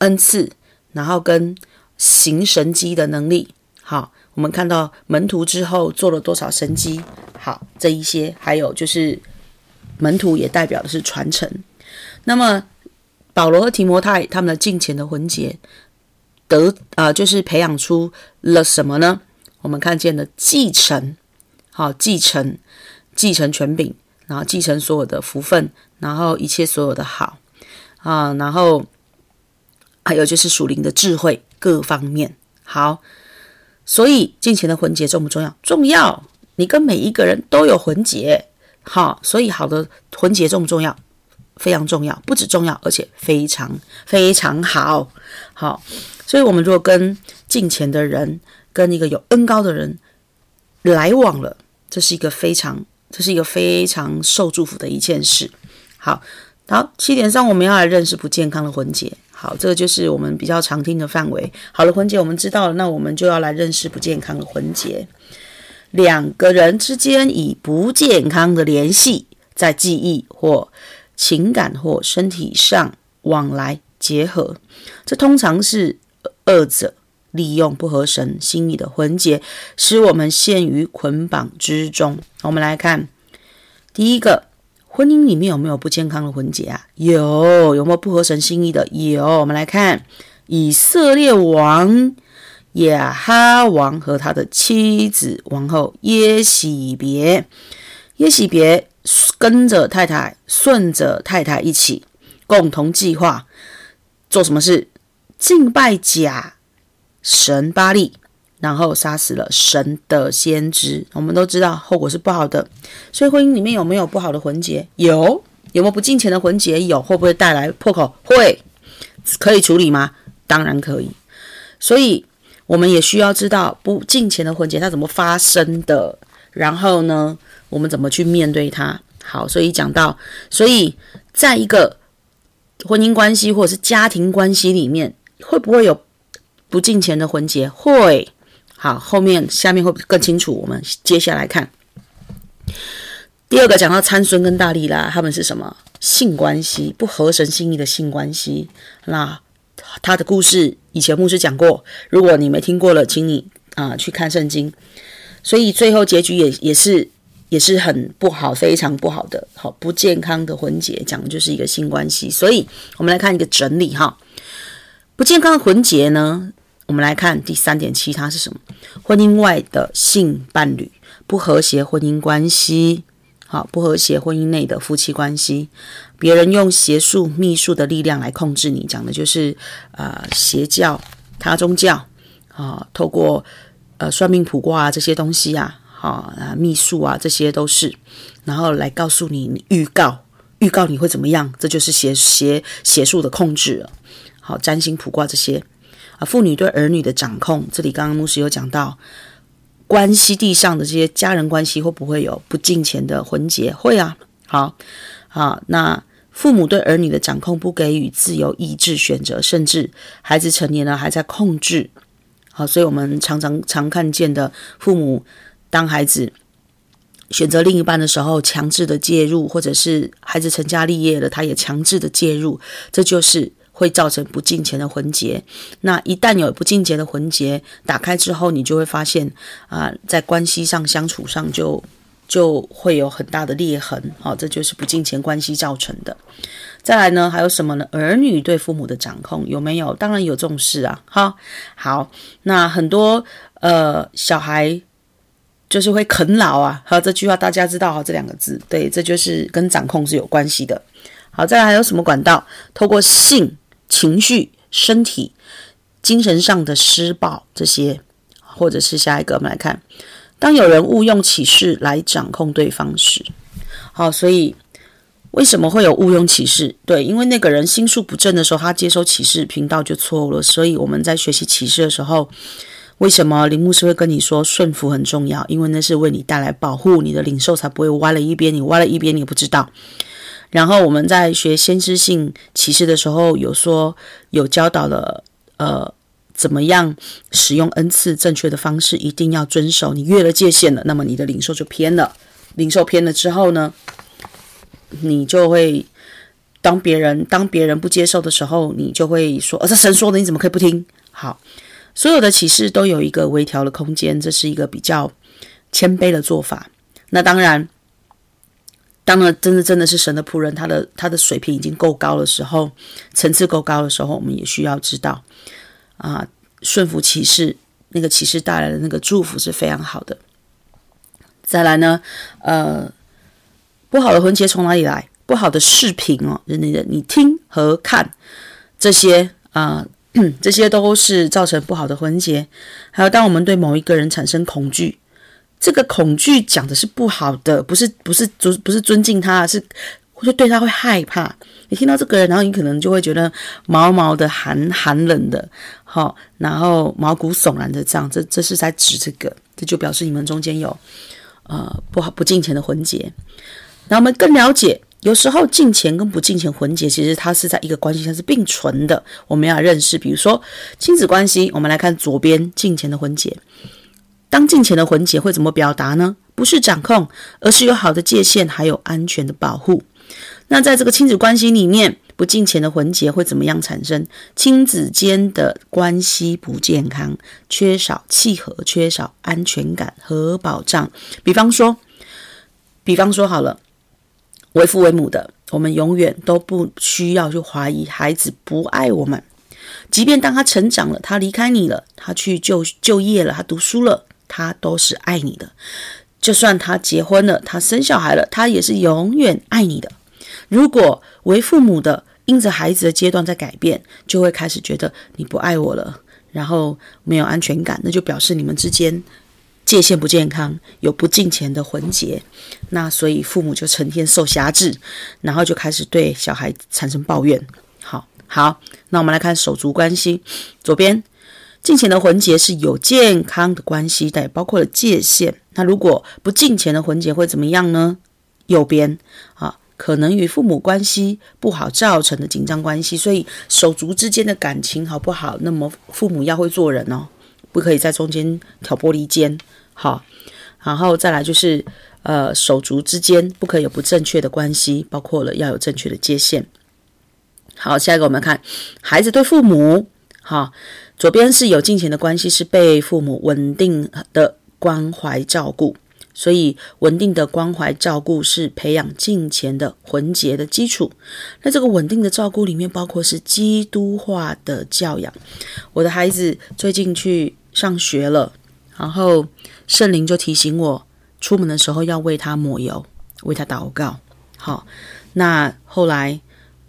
[0.00, 0.52] 恩赐，
[0.92, 1.56] 然后跟
[1.96, 3.54] 行神迹的能力。
[3.80, 4.12] 好。
[4.34, 7.02] 我们看到门徒之后做了多少神迹？
[7.38, 9.18] 好，这一些还有就是
[9.98, 11.46] 门徒也代表的是传承。
[12.24, 12.64] 那么
[13.34, 15.58] 保罗和提摩太他们的敬前的魂结
[16.52, 18.12] 得啊、就是培养出
[18.42, 19.22] 了什么呢？
[19.62, 21.16] 我们看见了继承，
[21.70, 22.58] 好，继承
[23.16, 23.94] 继承权柄，
[24.26, 27.38] 然后继承所有的福分，然后一切所有的好
[27.98, 28.84] 啊，然后
[30.04, 33.00] 还有就是属灵的智慧各方面好。
[33.86, 35.56] 所以金钱的魂结重不重要？
[35.62, 36.24] 重要。
[36.56, 38.48] 你跟每一个人都有魂结，
[38.82, 40.96] 好，所以好的魂结重不重要？
[41.62, 43.70] 非常重要，不止重要，而且非常
[44.04, 45.08] 非常好。
[45.54, 45.80] 好，
[46.26, 48.40] 所以我们如果跟近前的人，
[48.72, 49.96] 跟一个有恩高的人
[50.82, 51.56] 来往了，
[51.88, 55.48] 这是一个非常，这是一个非常受祝福的一件事。
[55.98, 56.20] 好，
[56.66, 59.12] 好，七点上我们要来认识不健康的魂结。
[59.30, 61.52] 好，这个就是我们比较常听的范围。
[61.70, 65.06] 好了，魂结我们知道了，那我们就要来认识不健康的魂结。
[65.92, 70.68] 两个人之间以不健康的联系，在记忆或
[71.22, 74.56] 情感或身体上往来结合，
[75.06, 76.00] 这通常是
[76.46, 76.94] 二者
[77.30, 79.40] 利用不合神心意的魂结，
[79.76, 82.18] 使我们陷于捆绑之中。
[82.42, 83.06] 我们来看
[83.94, 84.50] 第一个。
[84.94, 86.86] 婚姻里面有没有不健康的魂结啊？
[86.96, 88.86] 有，有没有不合神心意的？
[88.88, 89.24] 有。
[89.24, 90.04] 我们来看
[90.48, 92.14] 以色列王
[92.72, 97.46] 亚哈王和他的妻子王后耶洗别，
[98.18, 98.86] 耶洗别
[99.38, 102.04] 跟着太太，顺着太太一起
[102.46, 103.46] 共同计划
[104.30, 104.88] 做什么事？
[105.38, 106.54] 敬拜假
[107.22, 108.12] 神巴力。
[108.60, 112.64] 然后杀死了神的先知，我们都知道后果是不好的。
[113.10, 114.86] 所以婚姻里面有没有不好的魂结？
[114.94, 115.42] 有。
[115.72, 116.80] 有没有不敬虔的魂结？
[116.80, 117.02] 有。
[117.02, 118.14] 会不会带来破口？
[118.22, 118.62] 会。
[119.40, 120.12] 可以处理吗？
[120.46, 121.10] 当然可以。
[121.80, 122.24] 所以
[122.66, 126.16] 我们也需要知道不敬虔的魂结它怎么发生的，
[126.52, 127.36] 然后呢，
[127.68, 129.00] 我们怎么去面对它。
[129.24, 130.18] 好，所以讲到，
[130.50, 130.96] 所以
[131.32, 131.96] 在一个
[132.84, 136.02] 婚姻关系或者是家庭关系里面，会不会有
[136.68, 137.68] 不敬虔的魂结？
[137.68, 138.28] 会。
[138.76, 140.52] 好，后面下面会更清楚。
[140.54, 141.70] 我们接下来看
[143.48, 146.92] 第二个，讲到参孙跟大利拉，他们是什么性关系？
[146.98, 148.68] 不合神心意的性关系。
[149.04, 149.40] 那
[150.02, 154.72] 他的故事以前牧师讲过，如果你没听过了，请你啊、去看圣经。
[155.42, 157.08] 所以最后结局也也是
[157.48, 162.30] 也是很不好，非常不好的，好不健康的婚结，讲的就是一个性关系。
[162.30, 164.16] 所以我们来看一个整理哈。
[165.16, 166.52] 不健康的婚结呢？
[166.86, 168.58] 我们来看第三点，其他是什么？
[169.02, 170.90] 婚姻外的性伴侣，
[171.26, 173.04] 不和谐婚姻关系，
[173.46, 175.68] 好，不和谐婚姻内的夫妻关系，
[176.18, 179.56] 别人用邪术、秘术的力量来控制你，讲的就是
[179.92, 181.00] 呃邪教、
[181.38, 182.06] 他宗教
[182.52, 183.42] 啊，透过
[184.02, 187.94] 呃算命卜卦啊这些东西啊，好啊秘术啊这些都是，
[188.44, 190.24] 然后来告诉你预告，
[190.58, 193.86] 预告你会怎么样，这就是邪邪邪术的控制。
[194.40, 195.62] 好，占星卜卦这些。
[196.18, 198.98] 啊妇女对儿女的掌控，这里刚刚牧师有讲到，
[199.86, 203.72] 关系地上的这些家人关系会不会有不敬钱的婚结？
[203.72, 204.16] 会啊，
[204.48, 204.74] 好，
[205.28, 211.90] 好，那父母对儿女的掌控，不给予自由意志选择，甚至孩子成年了还在控制，
[212.52, 215.24] 好，所以我们常常常看见的父母，
[215.68, 216.32] 当孩子
[217.30, 222.60] 选择另一半的时候，强制的介入，或者是孩子成家立业了，他也强制的介入，
[222.92, 223.52] 这就是。
[223.74, 225.42] 会造成不敬钱的婚结。
[225.80, 229.32] 那一旦有不敬虔的婚结打开之后，你就会发现
[229.68, 231.82] 啊、在关系上相处上就
[232.28, 234.12] 就会有很大的裂痕。
[234.20, 236.14] 好、哦，这就是不敬钱关系造成的。
[236.82, 237.86] 再来呢，还有什么呢？
[237.92, 239.94] 儿女对父母的掌控有没有？
[239.94, 241.02] 当然有重视啊。
[241.06, 241.34] 哈，
[241.74, 242.10] 好，
[242.42, 243.24] 那很多
[243.60, 244.80] 呃小孩
[245.68, 246.82] 就是会啃老啊。
[246.84, 250.82] 好，这句话大家知道哈，这两个字，对，这就是跟掌控是有关系的。
[251.30, 252.46] 好，再来还有什么管道？
[252.74, 253.56] 透过性。
[253.88, 255.32] 情绪、身体、
[256.00, 258.00] 精神上的施暴，这些，
[258.40, 259.82] 或者是下一个，我们来看，
[260.38, 263.22] 当有人误用启示来掌控对方时，
[263.92, 264.56] 好，所以
[265.32, 266.74] 为什么会有误用启示？
[266.86, 270.42] 对，因为那个人心术不正的时候，他接收启示频道就错误了。
[270.42, 272.28] 所以我们在学习启示的时候，
[272.98, 275.44] 为什么林牧师会跟你说顺服很重要？
[275.48, 278.54] 因为那是为你带来保护，你的领受才不会歪了一边。
[278.54, 279.70] 你歪了一边，你不知道。
[280.50, 283.96] 然后我们在学先知性启示的时候，有说
[284.30, 285.24] 有教导了，
[285.56, 285.94] 呃，
[286.34, 286.94] 怎么样
[287.30, 289.94] 使用恩赐正确的方式，一定要遵守。
[289.94, 292.14] 你越了界限了，那么你的领受就偏了。
[292.56, 293.72] 领受偏了之后呢，
[295.00, 295.84] 你就会
[296.60, 301.40] 当别人当别人不接受的时候，你就会说：“呃，这神说的，你怎么可以不听？”好，
[301.94, 305.10] 所有的启示都有一个微调的空间，这是一个比较
[305.70, 306.70] 谦卑的做法。
[307.10, 307.68] 那当然。
[309.04, 312.70] 当然，真的真的是神的仆人，他的他的水平已经够高的时候，
[313.12, 315.24] 层次够高的时候，我们也需要知道
[315.96, 316.24] 啊，
[316.62, 317.56] 顺服启示，
[317.88, 320.16] 那个启示带来的那个祝福是非常好的。
[321.42, 322.00] 再来呢，
[322.42, 322.88] 呃，
[323.92, 325.06] 不好的婚结从哪里来？
[325.26, 328.10] 不好的视频哦，你的你听和看
[328.78, 329.86] 这些啊，
[330.40, 332.46] 这些都是造成不好的婚结。
[332.90, 334.98] 还有，当我们对某一个人产生恐惧。
[335.60, 339.62] 这个恐惧讲的是不好的，不是不是尊不是尊敬他，是
[340.12, 341.32] 会对他会害怕。
[341.68, 343.30] 你听到这个人，然后你可能就会觉得
[343.66, 345.48] 毛毛的寒寒冷的，
[345.84, 348.10] 好，然后毛骨悚然的这样。
[348.10, 350.76] 这这是在指这个，这就表示你们中间有
[351.44, 353.12] 呃不好不敬钱的婚结。
[353.88, 359.02] 那我们更了解，有时候敬钱跟不敬虔婚结，其实它是在一个关系上是并存的。
[359.26, 360.40] 我们要认识，比如说
[360.78, 363.36] 亲子关系，我们来看左边敬钱的婚结。
[364.30, 366.16] 当敬钱的婚结会怎么表达呢？
[366.34, 367.06] 不是掌控，
[367.40, 369.82] 而是有好的界限，还有安全的保护。
[370.48, 374.06] 那在这个亲子关系里面，不敬钱的婚结会怎么样产生？
[374.34, 377.18] 亲子间的关系不健康，
[377.50, 380.90] 缺少契合，缺少安全感和保障。
[381.22, 381.76] 比方说，
[382.84, 383.58] 比方说好了，
[384.52, 389.22] 为父为母的，我们永远都不需要去怀疑孩子不爱我们，
[389.90, 394.06] 即便当他成长了，他离开你了，他去就就业了，他读书了。
[394.34, 395.52] 他都是爱你的，
[396.18, 399.92] 就算他结婚了，他生小孩了，他也是永远爱你的。
[400.48, 409.02] 如果为父母的因着孩子的阶段在改变，就会开始觉得你不爱我了，然后没有安全感，那就表示你们之间
[409.64, 412.22] 界限不健康，有不敬钱的婚结。
[412.70, 414.74] 那所以父母就成天受辖制，
[415.20, 417.46] 然后就开始对小孩产生抱怨。
[417.82, 420.22] 好，好，那我们来看手足关系，
[420.62, 421.02] 左边。
[421.62, 425.32] 敬钱的婚结是有健康的关系，但也包括了界限。
[425.50, 427.98] 那如果不敬钱的婚结会怎么样呢？
[428.46, 428.98] 右边
[429.34, 435.38] 啊，可能与父母关系不好造成的紧张关系，所以手足之间的感情好不好？
[435.40, 437.06] 那么父母要会做人哦，
[437.52, 439.38] 不可以在中间挑拨离间。
[439.82, 440.04] 好，
[440.62, 441.64] 然后再来就是
[442.04, 446.46] 呃，手足之间不可以有不正确的关系，包括了要有正确的界限。
[447.56, 448.40] 好，下一个我们看
[448.80, 449.88] 孩子对父母，
[450.22, 450.52] 好。
[450.96, 455.74] 左边是有金钱的关系，是被父母稳定的关怀照顾，
[456.14, 460.92] 所以，稳定的关怀照顾是培养金钱的魂结的基础。
[461.42, 465.12] 那这个稳定的照顾里面，包括是基督化的教养。
[465.72, 468.32] 我的孩子最近去上学了，
[468.82, 469.24] 然后
[469.68, 470.84] 圣灵就提醒我，
[471.20, 472.84] 出门的时候要为他抹油，
[473.22, 474.00] 为他祷告。
[474.36, 474.66] 好，
[475.12, 476.20] 那后来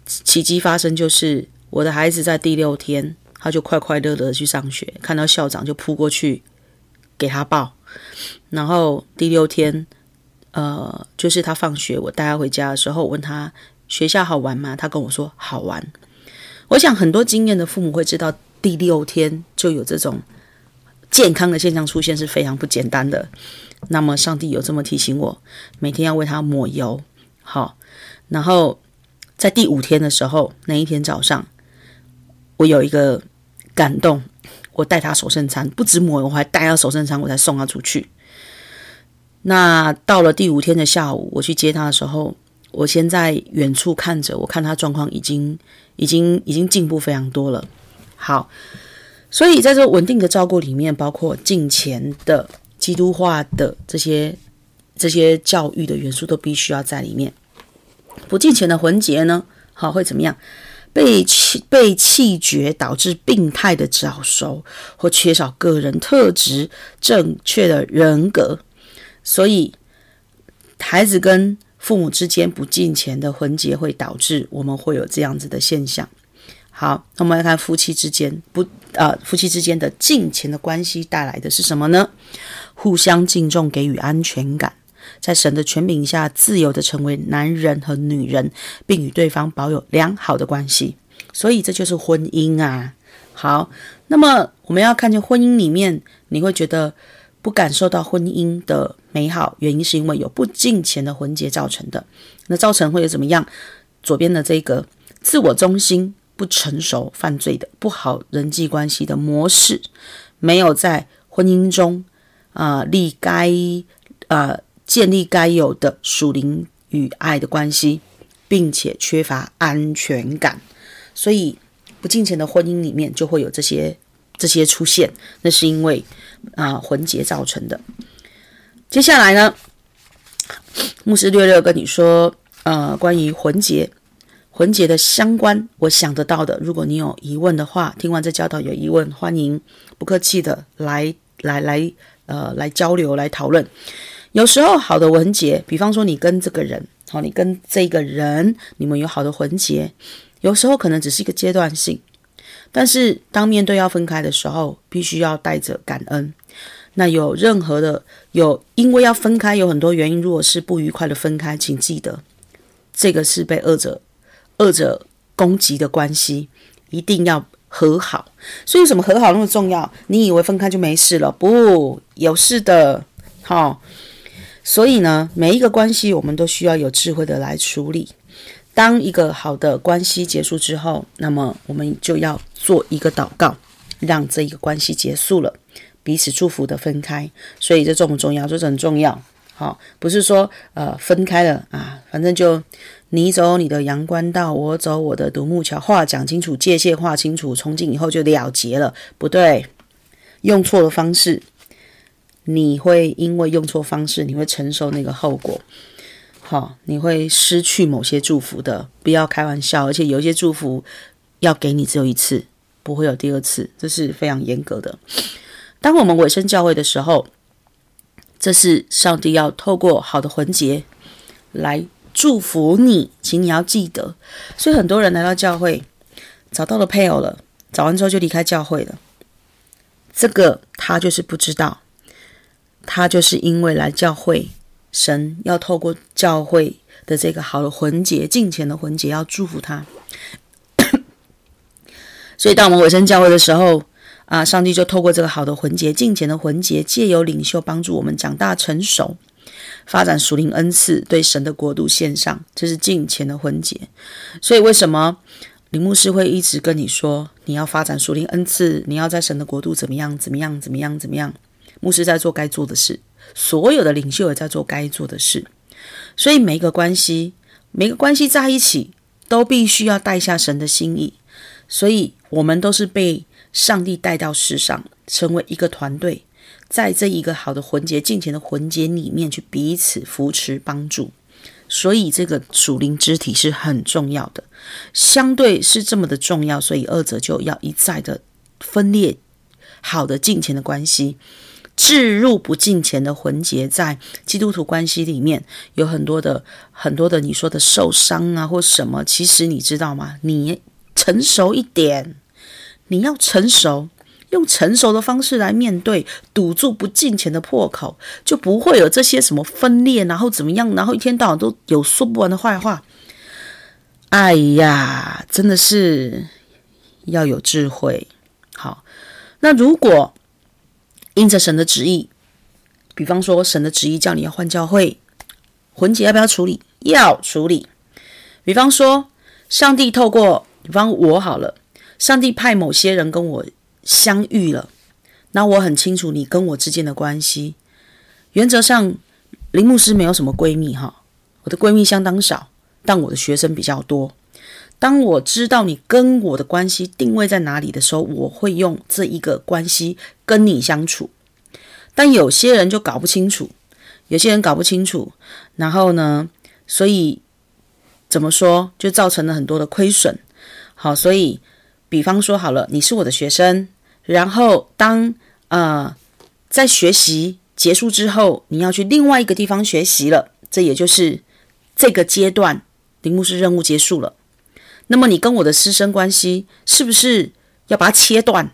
[0.06, 6.44] 奇迹发生，就是我的孩子在第六天，他就快快乐乐去上学，看到校长就扑过去
[7.18, 7.72] 给他抱。
[8.50, 9.84] 然后第六天，
[10.52, 13.52] 呃，就是他放学，我带他回家的时候，我问他
[13.88, 14.76] 学校好玩吗？
[14.76, 15.84] 他跟我说好玩。
[16.68, 20.20] 我想很多经验的父母会知道，第六天就有这种
[21.14, 23.28] 健康的现象出现是非常不简单的。
[23.86, 25.40] 那么上帝有这么提醒我，
[25.78, 27.00] 每天要为他抹油。
[27.40, 27.76] 好，
[28.28, 28.80] 然后
[29.36, 31.46] 在第五天的时候，那一天早上，
[32.56, 33.22] 我有一个
[33.76, 34.24] 感动。
[34.72, 38.08] 我带他守圣餐，不止抹油，我还带他守圣餐，我才送他出去。
[39.42, 42.34] 那到了第五天的下午，我去接他的时候，
[42.72, 45.56] 我先在远处看着，我看他状况已经、
[45.94, 47.64] 已经、已经进步非常多了。
[48.16, 48.48] 好，
[49.34, 54.32] 所以在这稳定的照顾里面，包括敬虔的、基督化的这些、
[54.94, 57.34] 这些教育的元素，都必须要在里面。
[58.28, 60.36] 不敬虔的魂结呢，好，会怎么样？
[60.92, 64.64] 被气被气绝，导致病态的早熟
[64.96, 66.70] 或缺少个人特质
[67.00, 68.60] 正确的人格，
[69.24, 69.74] 所以
[70.78, 76.08] 孩子跟父母之间不敬虔的魂结会导致我们会有这样子的现象。
[76.70, 78.64] 好，那我们来看夫妻之间不
[78.94, 82.10] 呃夫妻之间的敬虔的关系带来的是什么呢？
[82.74, 84.72] 互相敬重，给予安全感。
[85.20, 88.50] 在神的权柄下，自由地成为男人和女人，
[88.86, 90.96] 并与对方保有良好的关系。
[91.32, 92.94] 所以这就是婚姻啊。
[93.32, 93.70] 好，
[94.08, 96.92] 那么我们要看见婚姻里面，你会觉得
[97.42, 102.04] 不感受到婚姻的美好，原因是因为有不敬虔的魂结造成的。
[102.46, 103.46] 那造成会有怎么样？
[104.02, 104.86] 左边的这个
[105.20, 109.80] 自我中心、不成熟、犯罪的不好人际关系的模式，
[110.38, 112.04] 没有在婚姻中
[112.52, 113.50] 啊、立该
[114.28, 114.46] 啊。
[114.48, 118.02] 呃建立该有的属灵与爱的关系，
[118.46, 120.60] 并且缺乏安全感，
[121.14, 121.58] 所以
[122.02, 123.96] 不敬虔的婚姻里面就会有这些
[124.36, 125.10] 这些出现。
[125.40, 126.04] 那是因为
[126.54, 127.80] 啊、呃、魂结造成的。
[128.90, 129.54] 接下来呢，
[131.04, 133.90] 牧师略略跟你说，呃，关于魂结
[134.56, 136.56] 魂结的相关，我想得到的。
[136.62, 139.60] 如果你有疑问的话，听完这教导有疑问，欢迎
[139.98, 141.92] 不客气的来来来
[142.26, 143.66] 呃来交流来讨论。
[144.30, 149.92] 有时候好的魂结，比方说你跟这个人，好，你跟这个人，你们有好的魂结，
[150.42, 152.00] 有时候可能只是一个阶段性，
[152.70, 156.32] 但是当面对要分开的时候，必须要带着感恩。
[156.94, 162.20] 那有任何的有，因为要分开有很多原因，如果是不愉快的分开，请记得
[162.92, 164.00] 这个是被恶者
[164.58, 166.48] 二者攻击的关系，
[166.90, 168.32] 一定要和好。
[168.64, 169.90] 所以为什么和好那么重要？
[170.06, 171.32] 你以为分开就没事了？
[171.32, 173.04] 不，有事的，
[173.42, 173.80] 好。
[174.62, 178.08] 所以呢，每一个关系我们都需要有智慧的来处理。
[178.72, 183.56] 当一个好的关系结束之后，那么我们就要做一个祷告，
[184.00, 185.52] 让这一个关系结束了，
[186.02, 187.30] 彼此祝福的分开。
[187.60, 188.46] 所以这重不重要？
[188.46, 189.20] 这很重要。
[189.54, 192.60] 好，不是说呃分开了啊，反正就
[193.10, 198.92] 你走你的阳关道，我走我的独木桥，话讲清楚，界限划清楚，从今以后就了结了。
[199.16, 199.66] 不对，
[200.40, 201.40] 用错了方式。
[202.46, 205.60] 你会因为用错方式，你会承受那个后果。
[206.40, 209.86] 好，你会失去某些祝福的，不要开玩笑。
[209.86, 210.84] 而且有一些祝福
[211.38, 212.44] 要给你只有一次，
[212.82, 214.98] 不会有第二次，这是非常严格的。
[215.80, 217.26] 当我们委身教会的时候，
[218.44, 220.84] 这是上帝要透过好的魂结
[221.52, 224.16] 来祝福你，请你要记得。
[224.58, 225.82] 所以很多人来到教会，
[226.52, 227.38] 找到了配偶了，
[227.72, 228.98] 找完之后就离开教会了。
[230.14, 231.80] 这个他就是不知道。
[232.84, 234.50] 他就是因为来教会，
[234.92, 236.76] 神要透过教会
[237.06, 239.86] 的这个好的魂结、敬虔的魂结，要祝福他。
[242.36, 243.82] 所以，当我们委身教会的时候，
[244.26, 249.16] 啊，上帝就透过这个好的魂结、敬虔的魂结，借由领袖帮助我们长大成熟，
[249.86, 253.88] 发展属灵恩赐，对神的国度献上，这是敬虔的魂结。
[254.40, 255.18] 所以，为什么
[255.70, 261.34] 林牧师会一直跟你说，你要发展属灵恩赐，你要在神的国度怎么样、怎么样、怎么样、怎么样？
[261.80, 263.00] 牧师在做该做的事，
[263.34, 265.44] 所有的领袖也在做该做的事，
[266.16, 267.34] 所以每一个关系，
[267.72, 268.92] 每个关系在一起，
[269.28, 271.12] 都必须要带下神的心意。
[271.68, 276.24] 所以，我们都是被上帝带到世上，成为一个团队，
[276.68, 281.10] 在这一个好的魂结、敬虔的魂结里面去彼此扶持帮助。
[281.66, 284.44] 所以这个属灵肢体是很重要的，
[284.92, 288.20] 相对是这么的重要，所以二者就要一再的
[288.60, 289.16] 分裂
[289.80, 291.16] 好的敬虔的关系。
[291.76, 295.44] 置入不敬虔的魂结，在基督徒关系里面
[295.74, 300.18] 有很多的很多的你说的受伤啊，或什么，其实你知道吗？
[300.20, 300.60] 你
[300.94, 302.14] 成熟一点，
[302.88, 303.88] 你要成熟，
[304.30, 312.82] 用成熟的方式来面对，堵住不进钱的破口，就不会有这些什么分裂，然后怎么样，然后一天到晚都有说不完的坏话。
[314.10, 316.26] 哎呀，真的是
[317.04, 318.06] 要有智慧。
[318.54, 318.84] 好，
[319.40, 320.14] 那如果。
[321.16, 322.10] 因着神的旨意，
[322.92, 324.98] 比方说神的旨意叫你要换教会，
[325.72, 326.60] 魂结要不要处理？
[326.80, 327.68] 要处理。
[328.42, 329.06] 比方说，
[329.48, 331.54] 上帝透过，比方我好了，
[332.04, 333.46] 上帝派某些人跟我
[333.82, 334.68] 相遇了，
[335.32, 337.54] 那我很清楚你跟我之间的关系。
[338.32, 338.94] 原则上，
[339.52, 341.02] 林牧师没有什么闺蜜哈，
[341.44, 342.50] 我的闺蜜相当少，
[342.84, 344.14] 但我的学生比较多。
[344.78, 349.96] 当我知道你跟我的关系定位在哪里的时候，我会用这一个关系
[350.26, 351.08] 跟你相处。
[351.94, 353.48] 但有些人就搞不清楚，
[354.08, 355.12] 有些人搞不清楚，
[355.56, 356.28] 然后呢，
[356.66, 357.22] 所以
[358.10, 360.18] 怎么说，就造成了很多的亏损。
[360.74, 361.40] 好，所以
[361.88, 363.68] 比方说好了，你是我的学生，
[364.02, 365.14] 然后当
[365.48, 365.94] 呃
[366.48, 371.22] 在学习结束之后，你要去另外一个地方学习了，这也就是
[371.76, 372.62] 这个阶段，
[373.02, 374.14] 林牧师任务结束了。
[374.88, 377.32] 那么你跟我的师生关系是不是
[377.68, 378.50] 要把它切断？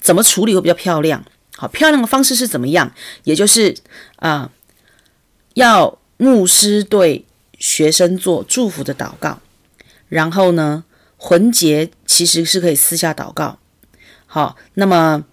[0.00, 1.24] 怎么处理会比较漂亮？
[1.56, 2.92] 好，漂亮的方式是怎么样？
[3.24, 3.76] 也就是
[4.16, 4.50] 啊、
[5.54, 7.24] 要牧师对
[7.58, 9.40] 学生做祝福的祷告，
[10.08, 10.84] 然后呢，
[11.24, 13.56] 魂结其实是可以私下祷告。
[14.26, 15.24] 好，那么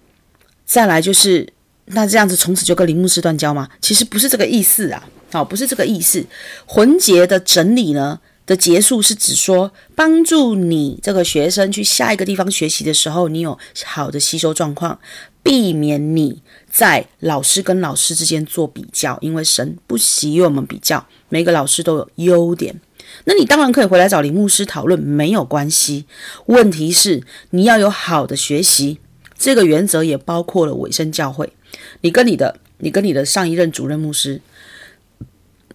[0.64, 1.52] 再来就是，
[1.86, 3.68] 那这样子从此就跟林牧师断交吗？
[3.82, 6.24] 其实不是这个意思啊，好，不是这个意思。
[6.68, 8.20] 魂结的整理呢？
[8.46, 15.00] 的结束是指说，帮助你这个学生去下一个地方学习的时候，你有好的吸收状况，
[15.42, 22.80] 避免你在老师跟老师之间做比较，因为神不喜悦我们比较，每个老师都有优点。
[23.26, 26.06] 那你当然可以回来找林牧师讨论，没有关系。
[26.46, 29.00] 问题是你要有好的学习，
[29.38, 31.54] 这个原则也包括了委身教会。
[32.02, 34.42] 你跟你的，你跟你的上一任主任牧师，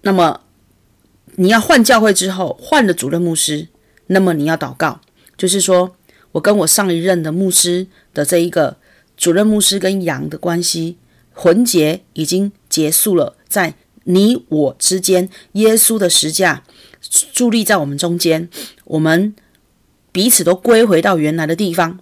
[0.03, 0.41] 那么。
[1.37, 3.66] 你要换教会之后，换了主任牧师，
[4.07, 5.01] 那么你要祷告，
[5.37, 5.97] 就是说
[6.30, 8.76] 我跟我上一任的牧师的这一个
[9.16, 10.97] 主任牧师跟羊的关系，
[11.32, 13.74] 魂结已经结束了，在
[14.05, 16.62] 你我之间，耶稣的十架
[17.35, 18.49] 伫立在我们中间，
[18.85, 19.35] 我们
[20.11, 22.01] 彼此都归回到原来的地方。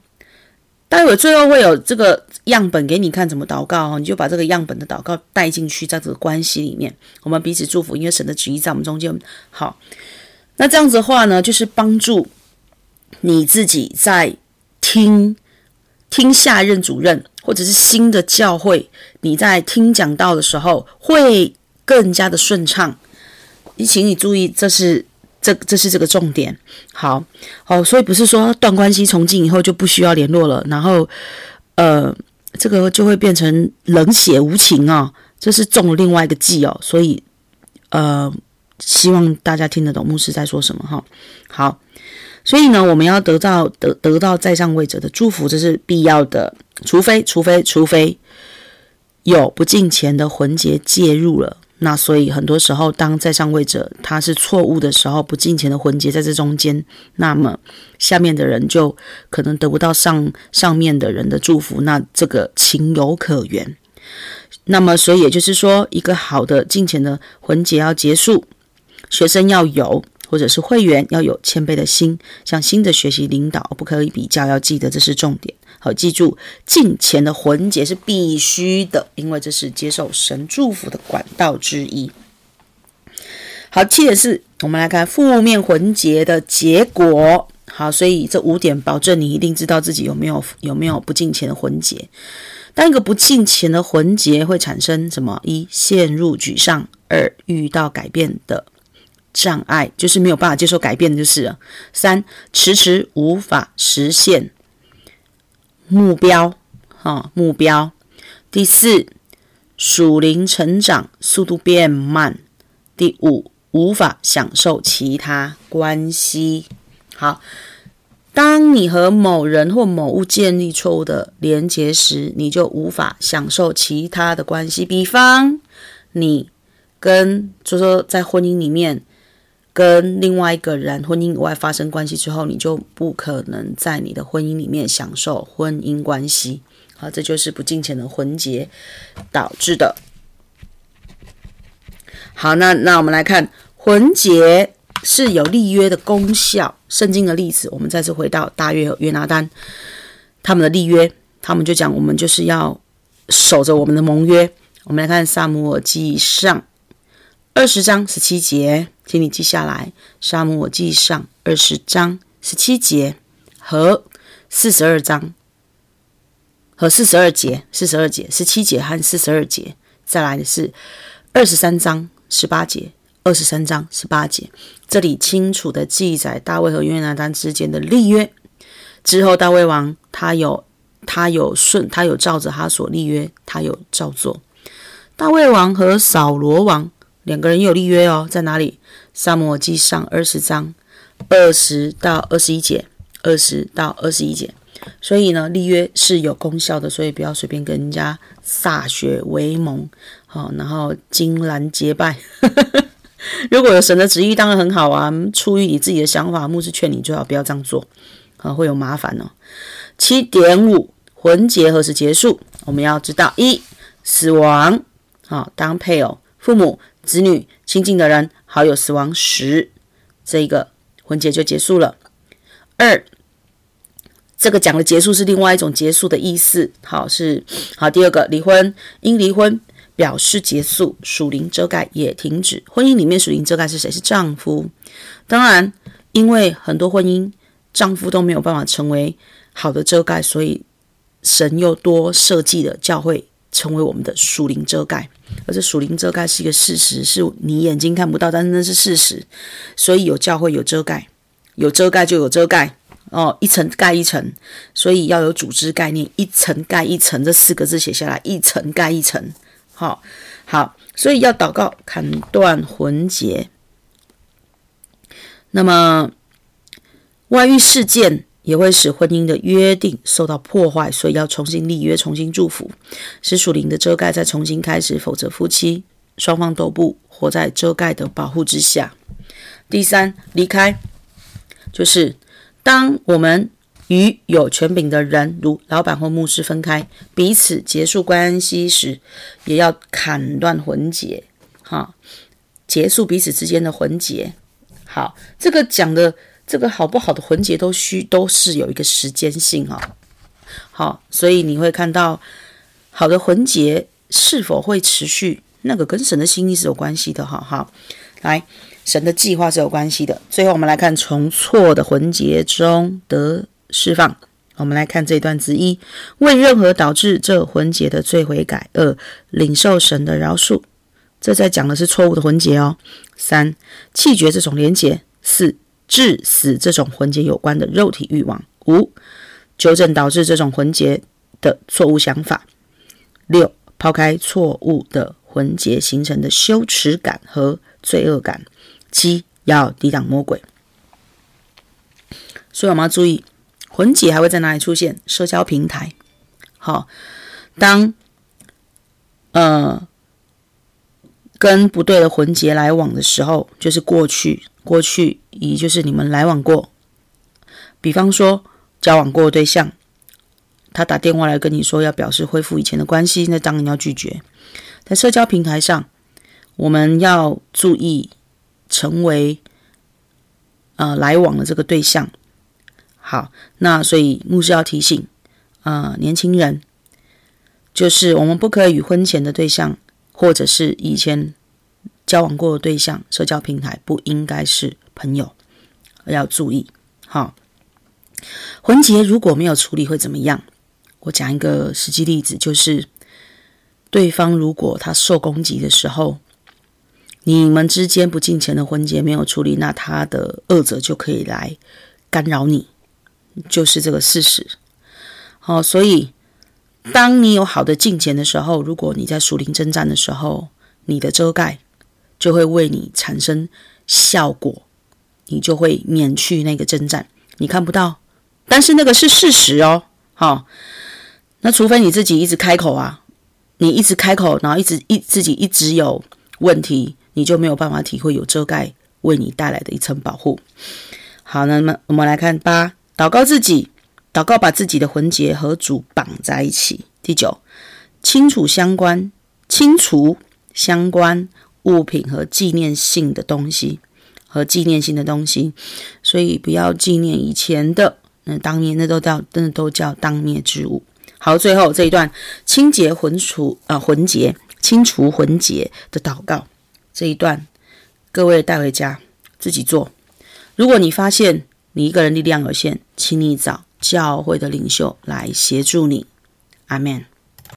[0.89, 9.19] 待会最后会有这个样本给你看怎么祷告哦，你就把这个样本的祷告带进去，在这个关系里面，我们彼此祝福，因为神的旨意在我们中间。
[9.51, 9.79] 好，
[10.57, 12.27] 那这样子的话呢，就是帮助
[13.23, 14.37] 你自己在
[14.83, 15.35] 听
[16.11, 18.91] 听下一任主任或者是新的教会，
[19.23, 21.55] 你在听讲道的时候会
[21.87, 22.99] 更加的顺畅。
[23.77, 25.05] 你请你注意，这是。
[25.45, 26.57] 这这是这个重点，
[26.93, 27.25] 好，
[27.65, 31.09] 好，所以不是说断关系从今以后就不需要联络了，然后，
[31.75, 32.15] 呃，
[32.57, 37.21] 这个就会变成冷血无情啊，这是中了另外一个计哦，所以，
[37.89, 38.33] 呃，
[38.79, 41.05] 希望大家听得懂牧师在说什么哈。
[41.49, 41.81] 好，
[42.45, 46.55] 所以呢，我们要得到得得到在上位者的祝福，这是必要的，
[46.85, 48.17] 除非除非除非
[49.25, 51.57] 有不敬虔的魂结介入了。
[51.83, 56.85] 那所以很多时候，当在上位者他是错误的时候，不敬虔的魂结在这中间，
[57.17, 57.59] 那么
[57.99, 58.97] 下面的人就
[59.31, 63.77] 可能得不到上上面的人的祝福，那这个情有可原。
[64.65, 68.45] 那么所以也就是说，一个好的敬虔的魂结要结束，
[69.11, 70.05] 学生要有。
[70.33, 75.55] 或者是会员要有谦卑的心，向新的学习领导，不可以比较，要记得这是重点。
[75.85, 82.13] 好，记住敬虔的魂结是必须的，因为这是接受神祝福的管道之一。
[83.69, 87.49] 好，七点四，我们来看负面魂结的结果。
[87.67, 92.09] 好，所以这五点保证你一定知道自己有没有有没有不敬钱的魂结。
[92.75, 95.41] 当一个不敬钱的魂结会产生什么？
[95.43, 98.67] 一、陷入沮丧；二、遇到改变的。
[99.33, 101.59] 障碍就是没有办法接受改变，就是了。
[101.93, 102.23] 三，
[102.53, 104.51] 迟迟无法实现
[105.93, 106.55] 目标，
[106.89, 107.93] 哈、哦，目标。
[108.51, 109.07] 第四，
[109.77, 112.39] 属灵成长速度变慢。
[112.97, 116.65] 第五，无法享受其他关系。
[117.15, 117.43] 好，
[118.33, 124.87] 当你和某人或某物建立错误的连结时，你就无法享受其他的关系。
[124.87, 125.61] 比方，
[126.13, 126.49] 你
[126.99, 129.03] 跟就说在婚姻里面
[129.73, 136.63] 跟另外一个人婚姻以外发生关系之后，你就不可能在你的婚姻里面享受婚姻关系。
[136.97, 138.69] 好，这就是不敬虔的婚结
[139.31, 139.97] 导致的。
[142.35, 144.75] 好，那那我们来看婚结。
[145.05, 146.77] 是有立约的功效。
[146.89, 149.51] 圣经的例子，我们再次回到大约和约拿单，
[150.45, 151.11] 他们的立约，
[151.41, 152.81] 他们就讲，我们就是要
[153.29, 154.49] 守着我们的盟约。
[154.85, 156.65] 我们来看撒母耳记上
[157.53, 159.93] 二十章十七节，请你记下来。
[160.21, 163.17] 撒母我记上二十章十七节
[163.59, 164.05] 和
[164.49, 165.33] 四十二章
[166.77, 170.73] 和四十二节，四十二节十七节和四十二节，再来的是
[171.33, 172.93] 二十三章十八节。
[173.25, 174.51] 二十三章十八节，
[174.89, 178.33] 这里清楚地记载大卫和约拿单之间的立约。
[179.05, 180.65] 之后，大卫王他有
[181.07, 184.43] 他有顺他有照着他所立约，他有照做。
[185.15, 186.91] 大卫王和扫罗王
[187.25, 188.79] 两个人有立约哦，在哪里？
[189.15, 190.75] 撒摩记上二十章
[191.29, 192.87] 二十到二十一节，
[193.23, 194.53] 二十到二十一节。
[195.01, 199.89] 所以呢，立约是有功效的，所以不要随便跟人家歃血为盟，
[200.27, 202.17] 好，然后金兰结拜。
[203.53, 205.13] 如果有神的旨意，当然很好啊。
[205.33, 207.87] 出于你自己的想法，牧师劝你最好不要这样做，
[208.39, 209.31] 啊，会有麻烦哦。
[209.97, 212.41] 七点五，婚结何时结束？
[212.65, 213.63] 我们要知道：一、
[214.03, 214.83] 死亡，
[215.29, 219.71] 啊，当配偶、父母、子女、亲近的人、好友死亡时，
[220.25, 220.69] 这个
[221.03, 221.97] 婚结就结束了。
[222.77, 223.05] 二，
[224.37, 227.45] 这个讲的结束是另外一种结束的意思，好是
[227.77, 227.91] 好。
[227.91, 229.61] 第二个，离婚，因离婚。
[229.95, 232.63] 表示结束，属灵遮盖也停止。
[232.67, 233.91] 婚姻里面属灵遮盖是谁？
[233.91, 234.67] 是丈夫。
[235.29, 235.71] 当然，
[236.13, 237.31] 因为很多婚姻
[237.75, 239.17] 丈夫都没有办法成为
[239.53, 240.63] 好的遮盖，所以
[241.23, 245.09] 神又多设计了教会成为我们的属灵遮盖。
[245.47, 249.25] 而这属灵遮盖是一个事实，是你眼睛看不到，但是那是事实。
[249.77, 251.07] 所以有教会有遮盖，
[251.55, 252.77] 有遮盖就有遮盖
[253.11, 254.33] 哦，一层盖一层。
[254.75, 259.33] 所以要有组织概念，一层盖一层，这四个字写下来，一层盖一层。
[259.73, 260.03] 好
[260.45, 263.49] 好，所以要祷告砍断魂结。
[265.53, 266.11] 那么
[267.29, 272.71] 外遇事件也会使婚姻的约定受到破坏，所以要重新立约，重新祝福，
[273.23, 274.99] 使属灵的遮盖再重新开始。
[274.99, 275.85] 否则夫妻
[276.19, 278.95] 双方都不活在遮盖的保护之下。
[279.71, 280.79] 第三，离开
[281.73, 282.17] 就是
[282.63, 283.51] 当我们。
[283.89, 289.01] 与有权柄的人，如老板或牧师分开，彼此结束关系时，
[289.45, 291.25] 也要砍断魂结，
[291.63, 291.95] 哈，
[292.67, 294.33] 结束彼此之间的魂结。
[294.87, 296.15] 好，这个讲的
[296.47, 299.97] 这个好不好的魂结都需都是有一个时间性哈。
[300.71, 302.21] 好，所以你会看到
[302.91, 307.41] 好的魂结是否会持续，那个跟神的心意是有关系的哈。
[307.41, 307.73] 好，
[308.23, 308.43] 来，
[308.85, 310.21] 神的计划是有关系的。
[310.31, 313.47] 最后我们来看从错的魂结中得。
[313.75, 314.15] 释放，
[314.57, 315.79] 我们来看这一段之一：
[316.19, 318.95] 为任何导致这魂结的罪悔改；二、
[319.31, 320.63] 领受神的饶恕，
[321.19, 322.77] 这在讲的是错误的魂结哦；
[323.17, 323.57] 三、
[323.95, 325.57] 弃绝这种连结；四、
[325.93, 328.91] 致死这种婚结有关的肉体欲望；五、
[329.59, 331.03] 纠正导致这种婚结
[331.43, 332.47] 的错误想法；
[333.27, 338.41] 六、抛开错误的婚结形成的羞耻感和罪恶感；
[338.91, 340.43] 七、要抵挡魔鬼。
[342.55, 343.23] 所以我们要注意。
[343.69, 344.99] 婚结还会在哪里出现？
[345.05, 345.93] 社交平台。
[346.57, 346.89] 好，
[347.59, 347.93] 当
[349.33, 349.87] 呃
[351.39, 356.71] 跟不对的婚结来往的时候，就是过去，过去也就是你们来往过。
[357.81, 358.45] 比方说
[358.81, 359.73] 交往过的对象，
[360.73, 364.23] 他打电话来跟你说要表示恢复以前的关系，那当然要拒绝。
[364.85, 365.89] 在社交平台上，
[366.57, 368.11] 我们要注意
[368.69, 369.39] 成为
[370.77, 372.11] 呃来往的这个对象。
[372.97, 375.07] 好，那所以牧师要提醒，
[375.63, 376.61] 啊、呃，年轻人，
[377.75, 379.77] 就是我们不可以与婚前的对象，
[380.13, 381.35] 或者是以前
[382.07, 385.33] 交往过的对象，社交平台不应该是朋友，
[386.07, 386.67] 要注意。
[387.07, 387.35] 好，
[388.63, 390.43] 婚结如果没有处理会怎么样？
[391.01, 392.89] 我讲一个实际例子，就是
[393.91, 396.19] 对方如果他受攻击的时候，
[397.25, 401.57] 你们之间不进钱的婚结没有处理，那他的恶者就可以来
[402.11, 402.69] 干扰你。
[403.49, 404.47] 就是这个事实，
[405.39, 406.13] 好、所以
[406.93, 410.49] 当你有好的进钱的时候，如果你在属灵征战的时候，
[410.85, 411.59] 你的遮盖
[412.23, 413.49] 就会为你产生
[413.85, 414.63] 效果，
[415.27, 417.09] 你就会免去那个征战。
[417.39, 417.99] 你看不到，
[418.47, 419.83] 但是那个是事实哦。
[420.15, 420.47] 好，
[421.41, 423.03] 那除非你自己一直开口啊，
[423.59, 426.05] 你一直开口，然后一直一自己一直有
[426.39, 430.39] 问题，你就没有办法体会有遮盖为你带来的一层保护。
[431.25, 433.69] 好，那么我们来看八，祷告自己，
[434.13, 436.85] 祷告把自己的魂结和主绑在一起。
[437.03, 437.41] 第九，
[438.01, 439.11] 清楚相关，
[439.49, 440.17] 清除
[440.55, 441.29] 相关
[441.63, 443.79] 物品和纪念性的东西
[444.27, 445.53] 和纪念性的东西，
[446.03, 450.83] 所以不要纪念以前的，那当年那都叫那都叫当灭之物。
[451.19, 452.11] 好，最后这一段
[452.45, 456.47] 清洁魂除啊魂结，清除魂结的祷告
[456.93, 457.47] 这一段，
[458.11, 458.99] 各位带回家
[459.39, 459.91] 自己做。
[460.57, 466.07] 如果你发现你一个人力量有限，请你找教会的领袖来协助你。
[466.67, 467.05] 阿门。